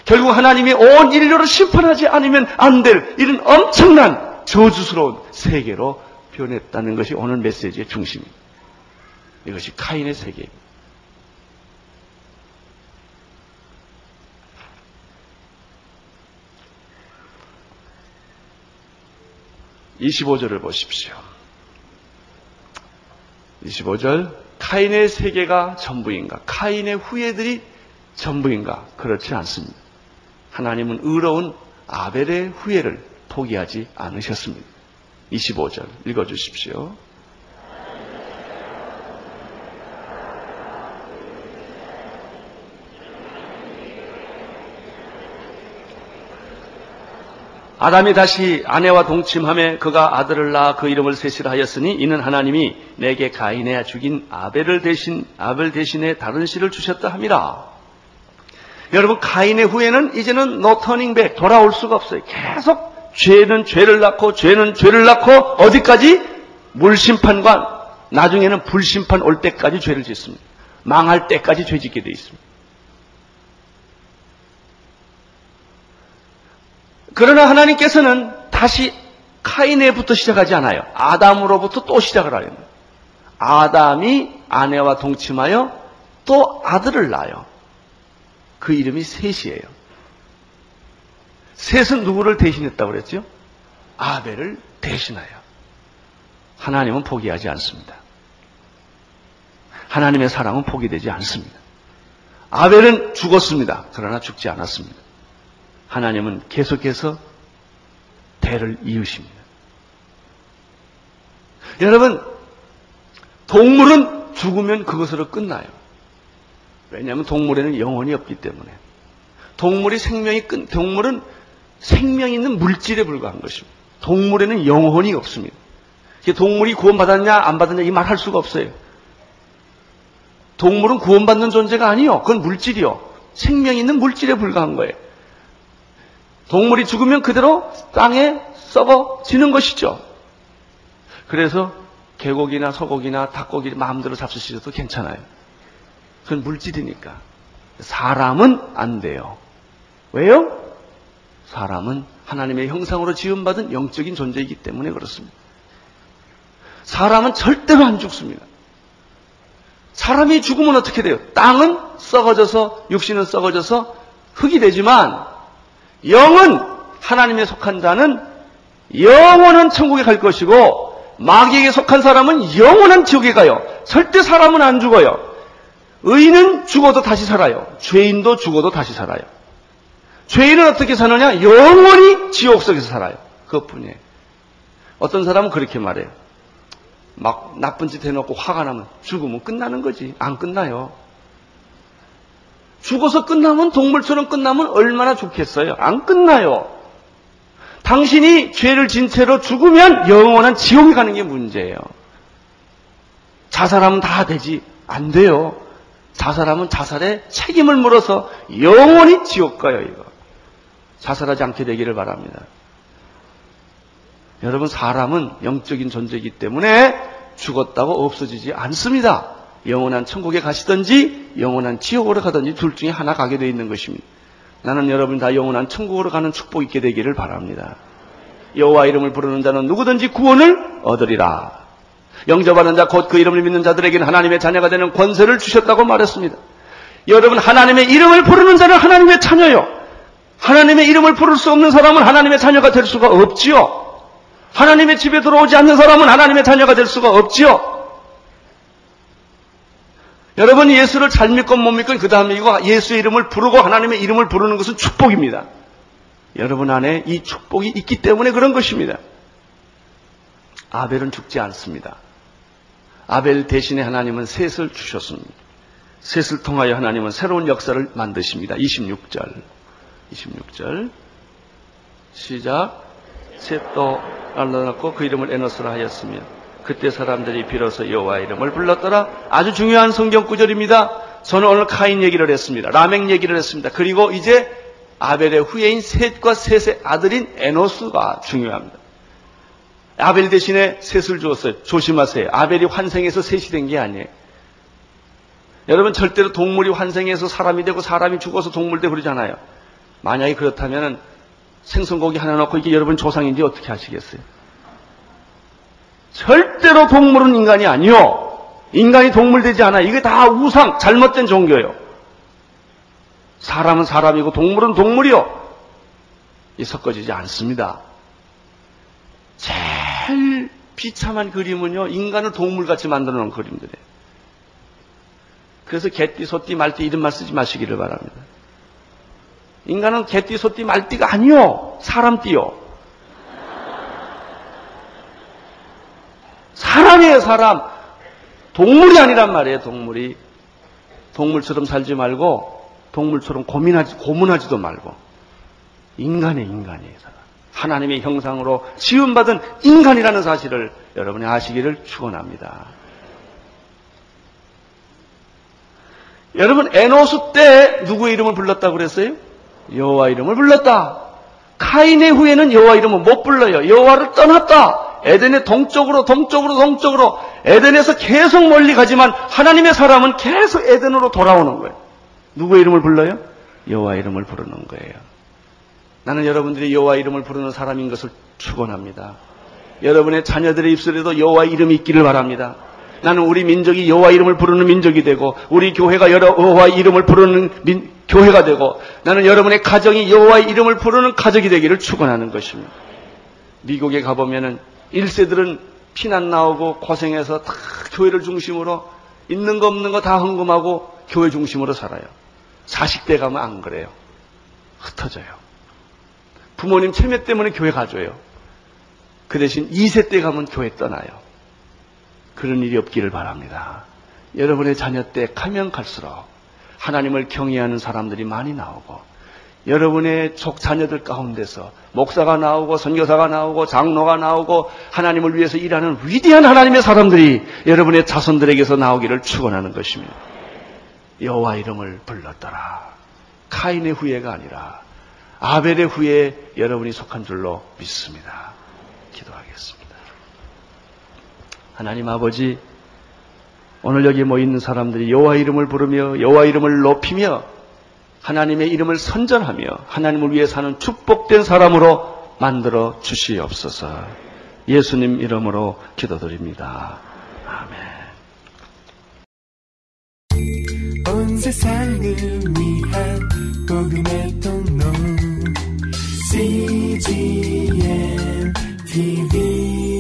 결국 0.06 0.30
하나님이 0.32 0.74
온 0.74 1.12
인류를 1.12 1.46
심판하지 1.46 2.08
않으면 2.08 2.48
안 2.58 2.84
될 2.84 3.16
이런 3.20 3.42
엄청난 3.46 4.40
저주스러운 4.46 5.18
세계로 5.32 6.02
변했다는 6.36 6.96
것이 6.96 7.14
오늘 7.14 7.38
메시지의 7.38 7.88
중심입니다. 7.88 8.36
이것이 9.46 9.76
카인의 9.76 10.14
세계입니다. 10.14 10.59
25절을 20.02 20.62
보십시오. 20.62 21.16
25절 23.66 24.36
카인의 24.60 25.10
세계가 25.10 25.76
전부인가? 25.76 26.42
카인의 26.46 26.98
후예들이 26.98 27.62
전부인가? 28.16 28.88
그렇지 28.98 29.34
않습니다. 29.36 29.76
하나님은 30.52 31.00
의로운 31.04 31.54
아벨의 31.88 32.50
후예를 32.50 33.04
포기하지 33.30 33.88
않으셨습니다. 33.96 34.66
25절 35.32 35.88
읽어주십시오. 36.06 36.96
아담이 47.82 48.14
다시 48.14 48.62
아내와 48.68 49.06
동침하매 49.06 49.78
그가 49.78 50.20
아들을 50.20 50.52
낳아 50.52 50.76
그 50.76 50.90
이름을 50.90 51.14
셋이라 51.14 51.50
하였으니 51.52 51.94
이는 51.94 52.20
하나님이 52.20 52.76
내게 52.98 53.32
가인이 53.32 53.84
죽인 53.84 54.28
아벨을 54.30 54.82
대신 54.82 55.26
아벨 55.38 55.72
대신에 55.72 56.16
다른 56.16 56.46
씨를 56.46 56.72
주셨다 56.72 57.08
함이라. 57.08 57.70
여러분 58.92 59.22
가인의 59.22 59.66
후예는 59.66 60.16
이제는 60.18 60.60
no 60.60 60.80
turning 60.82 61.14
back 61.14 61.38
돌아올 61.38 61.72
수가 61.72 61.96
없어요. 61.96 62.22
계속 62.26 63.14
죄는 63.16 63.64
죄를 63.64 64.02
낳고 64.02 64.34
죄는 64.34 64.74
죄를 64.74 65.06
낳고 65.06 65.32
어디까지 65.32 66.22
물심판과 66.74 67.96
나중에는 68.10 68.64
불심판 68.66 69.22
올 69.22 69.40
때까지 69.40 69.80
죄를 69.80 70.04
짓습니다. 70.04 70.44
망할 70.84 71.28
때까지 71.28 71.66
죄 71.66 71.80
짓게 71.80 72.04
돼 72.04 72.10
있습니다. 72.12 72.49
그러나 77.20 77.50
하나님께서는 77.50 78.32
다시 78.50 78.94
카인에부터 79.44 80.14
시작하지 80.14 80.56
않아요. 80.56 80.84
아담으로부터 80.94 81.84
또 81.84 82.00
시작을 82.00 82.34
하려는. 82.34 82.56
아담이 83.38 84.32
아내와 84.48 85.00
동침하여 85.00 85.78
또 86.24 86.62
아들을 86.64 87.10
낳아요. 87.10 87.46
그 88.60 88.72
이름이 88.72 89.04
셋이에요. 89.04 89.60
셋은 91.56 92.06
누구를 92.06 92.38
대신했다고 92.38 92.90
그랬죠? 92.90 93.26
아벨을 93.98 94.58
대신하여. 94.80 95.28
하나님은 96.58 97.04
포기하지 97.04 97.50
않습니다. 97.50 97.96
하나님의 99.90 100.30
사랑은 100.30 100.64
포기되지 100.64 101.10
않습니다. 101.10 101.60
아벨은 102.50 103.14
죽었습니다. 103.14 103.88
그러나 103.92 104.22
죽지 104.22 104.48
않았습니다. 104.48 105.09
하나님은 105.90 106.44
계속해서 106.50 107.18
대를 108.42 108.78
이으십니다. 108.86 109.36
여러분, 111.82 112.22
동물은 113.48 114.34
죽으면 114.36 114.86
그것으로 114.86 115.30
끝나요. 115.30 115.66
왜냐하면 116.92 117.26
동물에는 117.26 117.78
영혼이 117.80 118.14
없기 118.14 118.36
때문에. 118.36 118.72
동물이 119.58 119.98
생명이 120.00 120.42
끝, 120.48 120.70
동물은 120.70 121.22
생명 121.80 122.32
있는 122.32 122.58
물질에 122.58 123.04
불과한 123.04 123.42
것입니다. 123.42 123.76
동물에는 124.02 124.66
영혼이 124.66 125.14
없습니다. 125.14 125.56
동물이 126.36 126.76
구원받았냐, 126.76 127.34
안 127.36 127.58
받았냐, 127.58 127.82
이 127.84 127.92
말 127.92 128.06
할 128.06 128.18
수가 128.18 128.38
없어요. 128.38 128.72
동물은 130.58 131.00
구원받는 131.00 131.50
존재가 131.50 131.90
아니요. 131.90 132.22
그건 132.22 132.42
물질이요. 132.42 133.02
생명 133.34 133.76
있는 133.78 133.98
물질에 134.00 134.36
불과한 134.36 134.76
거예요. 134.76 134.94
동물이 136.50 136.86
죽으면 136.86 137.22
그대로 137.22 137.72
땅에 137.94 138.42
썩어지는 138.56 139.52
것이죠. 139.52 140.00
그래서 141.28 141.74
개고기나 142.18 142.72
소고기나 142.72 143.30
닭고기 143.30 143.76
마음대로 143.76 144.16
잡수시셔도 144.16 144.72
괜찮아요. 144.72 145.18
그건 146.24 146.44
물질이니까. 146.44 147.16
사람은 147.80 148.62
안 148.76 149.00
돼요. 149.00 149.38
왜요? 150.12 150.60
사람은 151.48 152.06
하나님의 152.26 152.68
형상으로 152.68 153.14
지음받은 153.14 153.72
영적인 153.72 154.16
존재이기 154.16 154.56
때문에 154.56 154.92
그렇습니다. 154.92 155.36
사람은 156.84 157.36
절대로 157.36 157.86
안 157.86 158.00
죽습니다. 158.00 158.44
사람이 159.94 160.42
죽으면 160.42 160.76
어떻게 160.76 161.02
돼요? 161.02 161.20
땅은 161.34 161.78
썩어져서 161.98 162.88
육신은 162.90 163.26
썩어져서 163.26 163.96
흙이 164.34 164.60
되지만 164.60 165.26
영은 166.08 166.60
하나님에 167.02 167.46
속한 167.46 167.82
자는 167.82 168.22
영원한 168.98 169.70
천국에 169.70 170.04
갈 170.04 170.20
것이고 170.20 171.16
마귀에게 171.18 171.72
속한 171.72 172.02
사람은 172.02 172.58
영원한 172.58 173.06
지옥에 173.06 173.34
가요. 173.34 173.62
절대 173.84 174.22
사람은 174.22 174.62
안 174.62 174.80
죽어요. 174.80 175.30
의인은 176.04 176.66
죽어도 176.66 177.02
다시 177.02 177.26
살아요. 177.26 177.68
죄인도 177.80 178.38
죽어도 178.38 178.70
다시 178.70 178.94
살아요. 178.94 179.20
죄인은 180.28 180.68
어떻게 180.70 180.96
사느냐? 180.96 181.42
영원히 181.42 182.32
지옥 182.32 182.62
속에서 182.62 182.88
살아요. 182.88 183.18
그것뿐이에요. 183.48 183.96
어떤 185.00 185.26
사람은 185.26 185.50
그렇게 185.50 185.80
말해요. 185.80 186.08
막 187.16 187.56
나쁜 187.58 187.90
짓 187.90 188.06
해놓고 188.06 188.34
화가 188.34 188.64
나면 188.64 188.86
죽으면 189.04 189.44
끝나는 189.44 189.82
거지. 189.82 190.14
안 190.20 190.38
끝나요. 190.38 190.92
죽어서 192.90 193.24
끝나면 193.26 193.72
동물처럼 193.72 194.30
끝나면 194.30 194.70
얼마나 194.70 195.14
좋겠어요. 195.14 195.76
안 195.78 196.08
끝나요. 196.08 196.76
당신이 197.84 198.52
죄를 198.52 198.88
진 198.88 199.10
채로 199.10 199.42
죽으면 199.42 200.10
영원한 200.10 200.56
지옥에 200.56 200.96
가는 200.96 201.14
게 201.14 201.22
문제예요. 201.22 201.78
자살하면 203.52 204.00
다 204.00 204.26
되지. 204.26 204.64
안 204.88 205.12
돼요. 205.12 205.56
자살하면 206.14 206.72
자살에 206.72 207.24
책임을 207.30 207.76
물어서 207.76 208.32
영원히 208.60 209.24
지옥 209.24 209.60
가요, 209.60 209.82
이거. 209.82 210.04
자살하지 211.00 211.44
않게 211.44 211.66
되기를 211.66 211.94
바랍니다. 211.94 212.42
여러분, 214.42 214.68
사람은 214.68 215.32
영적인 215.44 215.92
존재이기 215.92 216.32
때문에 216.32 217.00
죽었다고 217.36 218.04
없어지지 218.04 218.52
않습니다. 218.52 219.39
영원한 219.68 220.06
천국에 220.06 220.40
가시든지 220.42 221.32
영원한 221.40 221.80
지옥으로 221.80 222.22
가든지 222.22 222.56
둘 222.56 222.76
중에 222.76 222.90
하나 222.90 223.14
가게 223.14 223.38
되어 223.38 223.48
있는 223.48 223.68
것입니다. 223.70 224.04
나는 224.62 224.90
여러분 224.90 225.20
다 225.20 225.36
영원한 225.36 225.70
천국으로 225.70 226.10
가는 226.10 226.32
축복 226.32 226.64
있게 226.64 226.82
되기를 226.82 227.14
바랍니다. 227.14 227.76
여호와 228.56 228.88
이름을 228.88 229.14
부르는 229.14 229.42
자는 229.42 229.66
누구든지 229.66 230.10
구원을 230.10 230.82
얻으리라. 230.84 231.52
영접하는 232.28 232.76
자 232.76 232.88
곧 232.92 233.08
그 233.08 233.18
이름을 233.18 233.42
믿는 233.44 233.64
자들에게는 233.64 234.06
하나님의 234.06 234.40
자녀가 234.40 234.70
되는 234.70 234.92
권세를 234.92 235.38
주셨다고 235.40 235.86
말했습니다. 235.86 236.36
여러분 237.08 237.38
하나님의 237.38 237.86
이름을 237.90 238.24
부르는 238.24 238.58
자는 238.58 238.78
하나님의 238.78 239.22
자녀요. 239.22 239.68
하나님의 240.40 240.88
이름을 240.88 241.16
부를 241.16 241.38
수 241.38 241.52
없는 241.52 241.72
사람은 241.72 242.04
하나님의 242.04 242.40
자녀가 242.40 242.72
될 242.72 242.86
수가 242.86 243.08
없지요. 243.08 243.86
하나님의 244.54 244.98
집에 244.98 245.22
들어오지 245.22 245.56
않는 245.56 245.76
사람은 245.78 246.10
하나님의 246.10 246.44
자녀가 246.44 246.76
될 246.76 246.86
수가 246.86 247.10
없지요. 247.10 247.79
여러분이 250.40 250.78
예수를 250.78 251.10
잘 251.10 251.30
믿건 251.30 251.60
못 251.60 251.72
믿건 251.72 251.98
그 251.98 252.08
다음에 252.08 252.34
이거 252.34 252.64
예수의 252.64 253.00
이름을 253.00 253.28
부르고 253.28 253.58
하나님의 253.58 254.02
이름을 254.02 254.30
부르는 254.30 254.56
것은 254.56 254.78
축복입니다. 254.78 255.48
여러분 256.38 256.70
안에 256.70 257.04
이 257.06 257.24
축복이 257.24 257.74
있기 257.76 258.02
때문에 258.02 258.32
그런 258.32 258.54
것입니다. 258.54 258.98
아벨은 260.72 261.12
죽지 261.12 261.42
않습니다. 261.42 261.98
아벨 263.06 263.48
대신에 263.48 263.82
하나님은 263.82 264.26
셋을 264.26 264.72
주셨습니다. 264.72 265.30
셋을 266.00 266.42
통하여 266.42 266.76
하나님은 266.76 267.12
새로운 267.12 267.50
역사를 267.50 267.90
만드십니다. 267.94 268.56
26절. 268.56 269.42
26절. 270.14 270.90
시작. 272.14 272.86
셋도 273.40 274.00
알라놓고 274.36 274.94
그 274.94 275.04
이름을 275.04 275.34
에너스라 275.34 275.72
하였으며 275.72 276.39
그때 276.70 276.92
사람들이 276.92 277.48
비로소 277.48 277.90
여호와 277.92 278.20
이름을 278.20 278.52
불렀더라. 278.52 279.10
아주 279.32 279.56
중요한 279.56 279.92
성경 279.92 280.28
구절입니다. 280.28 281.24
저는 281.24 281.48
오늘 281.48 281.66
카인 281.66 282.04
얘기를 282.04 282.30
했습니다. 282.30 282.70
라멕 282.70 283.10
얘기를 283.10 283.36
했습니다. 283.36 283.72
그리고 283.74 284.12
이제 284.12 284.56
아벨의 285.00 285.40
후예인 285.42 285.82
셋과 285.82 286.36
셋의 286.36 286.82
아들인 286.84 287.28
에노스가 287.38 288.22
중요합니다. 288.24 288.78
아벨 289.98 290.30
대신에 290.30 290.78
셋을 290.80 291.20
주었어요. 291.20 291.64
조심하세요. 291.64 292.30
아벨이 292.32 292.66
환생해서 292.66 293.24
셋이 293.24 293.46
된 293.50 293.66
게 293.66 293.80
아니에요. 293.80 294.06
여러분 295.70 295.92
절대로 295.92 296.34
동물이 296.34 296.70
환생해서 296.70 297.28
사람이 297.28 297.64
되고 297.66 297.82
사람이 297.82 298.20
죽어서 298.20 298.52
동물 298.52 298.80
되고 298.80 298.92
그러잖아요. 298.92 299.38
만약에 300.02 300.36
그렇다면 300.36 301.00
생선고기 301.64 302.20
하나 302.20 302.36
넣고 302.36 302.60
이게 302.60 302.72
여러분 302.72 302.96
조상인지 302.96 303.42
어떻게 303.42 303.70
하시겠어요? 303.70 304.22
절대로 306.14 306.88
동물은 306.88 307.36
인간이 307.36 307.66
아니요. 307.66 308.26
인간이 308.72 309.12
동물 309.12 309.42
되지 309.42 309.64
않아. 309.64 309.82
이게 309.82 310.02
다 310.02 310.30
우상, 310.30 310.80
잘못된 310.80 311.28
종교예요. 311.28 311.76
사람은 313.40 313.86
사람이고 313.86 314.32
동물은 314.32 314.74
동물이요. 314.74 315.40
이 316.58 316.64
섞어지지 316.66 317.12
않습니다. 317.12 317.80
제일 319.38 320.50
비참한 320.76 321.32
그림은요, 321.32 321.88
인간을 321.88 322.32
동물같이 322.32 322.88
만들어 322.88 323.18
놓은 323.18 323.32
그림들이에요. 323.32 323.90
그래서 325.66 325.90
개띠, 325.90 326.26
소띠, 326.26 326.56
말띠 326.56 326.84
이름만 326.84 327.12
쓰지 327.12 327.32
마시기를 327.34 327.78
바랍니다. 327.78 328.12
인간은 329.66 330.06
개띠, 330.06 330.38
소띠, 330.38 330.64
말띠가 330.64 331.14
아니요. 331.14 331.78
사람띠요. 331.82 332.69
사람이에요, 336.60 337.22
사람. 337.22 337.62
동물이 338.54 339.00
아니란 339.00 339.32
말이에요, 339.32 339.62
동물이. 339.62 340.18
동물처럼 341.14 341.66
살지 341.66 341.96
말고, 341.96 342.70
동물처럼 342.92 343.46
고민하지, 343.46 343.96
고문하지도 343.96 344.58
말고. 344.58 344.94
인간의 345.98 346.46
인간이에요, 346.46 347.00
사람. 347.00 347.18
하나님의 347.54 348.02
형상으로 348.02 348.66
지음받은 348.78 349.40
인간이라는 349.64 350.22
사실을 350.22 350.72
여러분이 350.96 351.26
아시기를 351.26 351.84
축원합니다. 351.86 352.66
여러분 356.36 356.70
에노스 356.74 357.18
때 357.34 357.82
누구의 357.86 358.14
이름을 358.14 358.34
불렀다고 358.34 358.78
그랬어요? 358.78 359.14
여호와 359.76 360.10
이름을 360.10 360.36
불렀다. 360.36 361.02
카인의 361.58 362.12
후에는 362.12 362.54
여호와 362.54 362.76
이름을 362.76 363.00
못 363.00 363.24
불러요. 363.24 363.68
여호와를 363.68 364.12
떠났다. 364.12 364.89
에덴의 365.04 365.46
동쪽으로 365.46 366.06
동쪽으로 366.06 366.56
동쪽으로 366.56 367.20
에덴에서 367.46 367.98
계속 367.98 368.48
멀리 368.48 368.76
가지만 368.76 369.12
하나님의 369.12 369.74
사람은 369.74 370.18
계속 370.18 370.68
에덴으로 370.68 371.12
돌아오는 371.12 371.58
거예요. 371.60 371.76
누구의 372.36 372.62
이름을 372.62 372.82
불러요? 372.82 373.20
여호와 373.70 373.96
이름을 373.96 374.24
부르는 374.24 374.68
거예요. 374.68 374.94
나는 376.04 376.26
여러분들이 376.26 376.74
여호와 376.74 376.96
이름을 376.96 377.24
부르는 377.24 377.52
사람인 377.52 377.90
것을 377.90 378.10
축원합니다. 378.38 379.16
여러분의 379.84 380.24
자녀들의 380.24 380.72
입술에도 380.74 381.20
여호와 381.20 381.46
이름이 381.46 381.76
있기를 381.76 382.04
바랍니다. 382.04 382.56
나는 383.02 383.24
우리 383.24 383.44
민족이 383.44 383.90
여호와 383.90 384.12
이름을 384.12 384.38
부르는 384.38 384.66
민족이 384.66 385.04
되고 385.04 385.36
우리 385.50 385.74
교회가 385.74 386.12
여호와 386.12 386.68
이름을 386.68 387.06
부르는 387.06 387.50
민, 387.64 387.90
교회가 388.08 388.44
되고 388.44 388.82
나는 389.04 389.26
여러분의 389.26 389.62
가정이 389.62 390.12
여호와 390.12 390.40
이름을 390.40 390.78
부르는 390.78 391.16
가족이 391.16 391.50
되기를 391.50 391.80
축원하는 391.80 392.32
것입니다. 392.32 392.72
미국에 393.62 394.02
가보면은 394.02 394.60
1세들은 394.94 395.60
피난 395.94 396.30
나오고 396.30 396.80
고생해서 396.80 397.42
다 397.44 397.54
교회를 397.94 398.22
중심으로 398.22 398.90
있는 399.30 399.60
거 399.60 399.68
없는 399.68 399.92
거 399.92 400.02
다 400.02 400.18
헌금하고 400.20 400.98
교회 401.10 401.30
중심으로 401.30 401.74
살아요. 401.74 402.02
40대 402.68 403.20
가면 403.20 403.42
안 403.42 403.62
그래요. 403.62 403.90
흩어져요. 404.80 405.26
부모님 406.58 406.92
체매 406.92 407.24
때문에 407.24 407.52
교회 407.52 407.72
가줘요. 407.72 408.16
그 409.28 409.40
대신 409.40 409.70
2세 409.70 410.10
때 410.10 410.22
가면 410.22 410.46
교회 410.46 410.76
떠나요. 410.76 411.08
그런 412.36 412.60
일이 412.64 412.78
없기를 412.78 413.10
바랍니다. 413.10 413.84
여러분의 414.38 414.76
자녀 414.76 415.12
때 415.12 415.28
가면 415.34 415.72
갈수록 415.72 416.26
하나님을 416.78 417.28
경외하는 417.30 417.78
사람들이 417.80 418.24
많이 418.24 418.54
나오고 418.54 419.02
여러분의 419.68 420.36
족 420.36 420.60
자녀들 420.60 421.04
가운데서 421.04 421.72
목사가 421.92 422.38
나오고 422.38 422.78
선교사가 422.78 423.28
나오고 423.28 423.66
장로가 423.66 424.18
나오고 424.18 424.72
하나님을 424.92 425.36
위해서 425.36 425.58
일하는 425.58 425.98
위대한 426.04 426.46
하나님의 426.46 426.82
사람들이 426.82 427.44
여러분의 427.68 428.06
자손들에게서 428.06 428.78
나오기를 428.78 429.22
축원하는 429.22 429.74
것입니다. 429.74 430.14
여호와 431.22 431.58
이름을 431.58 432.00
불렀더라. 432.06 432.90
카인의 433.50 433.94
후예가 433.94 434.32
아니라 434.32 434.82
아벨의 435.40 435.88
후예에 435.88 436.36
여러분이 436.58 436.92
속한 436.92 437.26
줄로 437.26 437.64
믿습니다. 437.78 438.54
기도하겠습니다. 439.14 439.90
하나님 441.76 442.08
아버지 442.08 442.58
오늘 443.82 444.06
여기 444.06 444.20
있는 444.20 444.60
사람들이 444.60 445.12
여호와 445.12 445.36
이름을 445.36 445.68
부르며 445.68 446.20
여호와 446.20 446.46
이름을 446.46 446.82
높이며 446.82 447.44
하나님의 448.22 448.70
이름을 448.70 448.98
선전하며 448.98 449.66
하나님을 449.88 450.32
위해 450.32 450.46
사는 450.46 450.80
축복된 450.80 451.44
사람으로 451.44 452.36
만들어 452.40 453.00
주시옵소서. 453.02 454.06
예수님 454.68 455.20
이름으로 455.22 455.80
기도드립니다. 455.96 457.00
아멘. 457.46 457.90
세상을 461.40 462.02
위한 462.02 463.30
복음의 463.66 464.40
통로 464.42 464.84
CGM 466.32 467.74
TV 468.86 469.99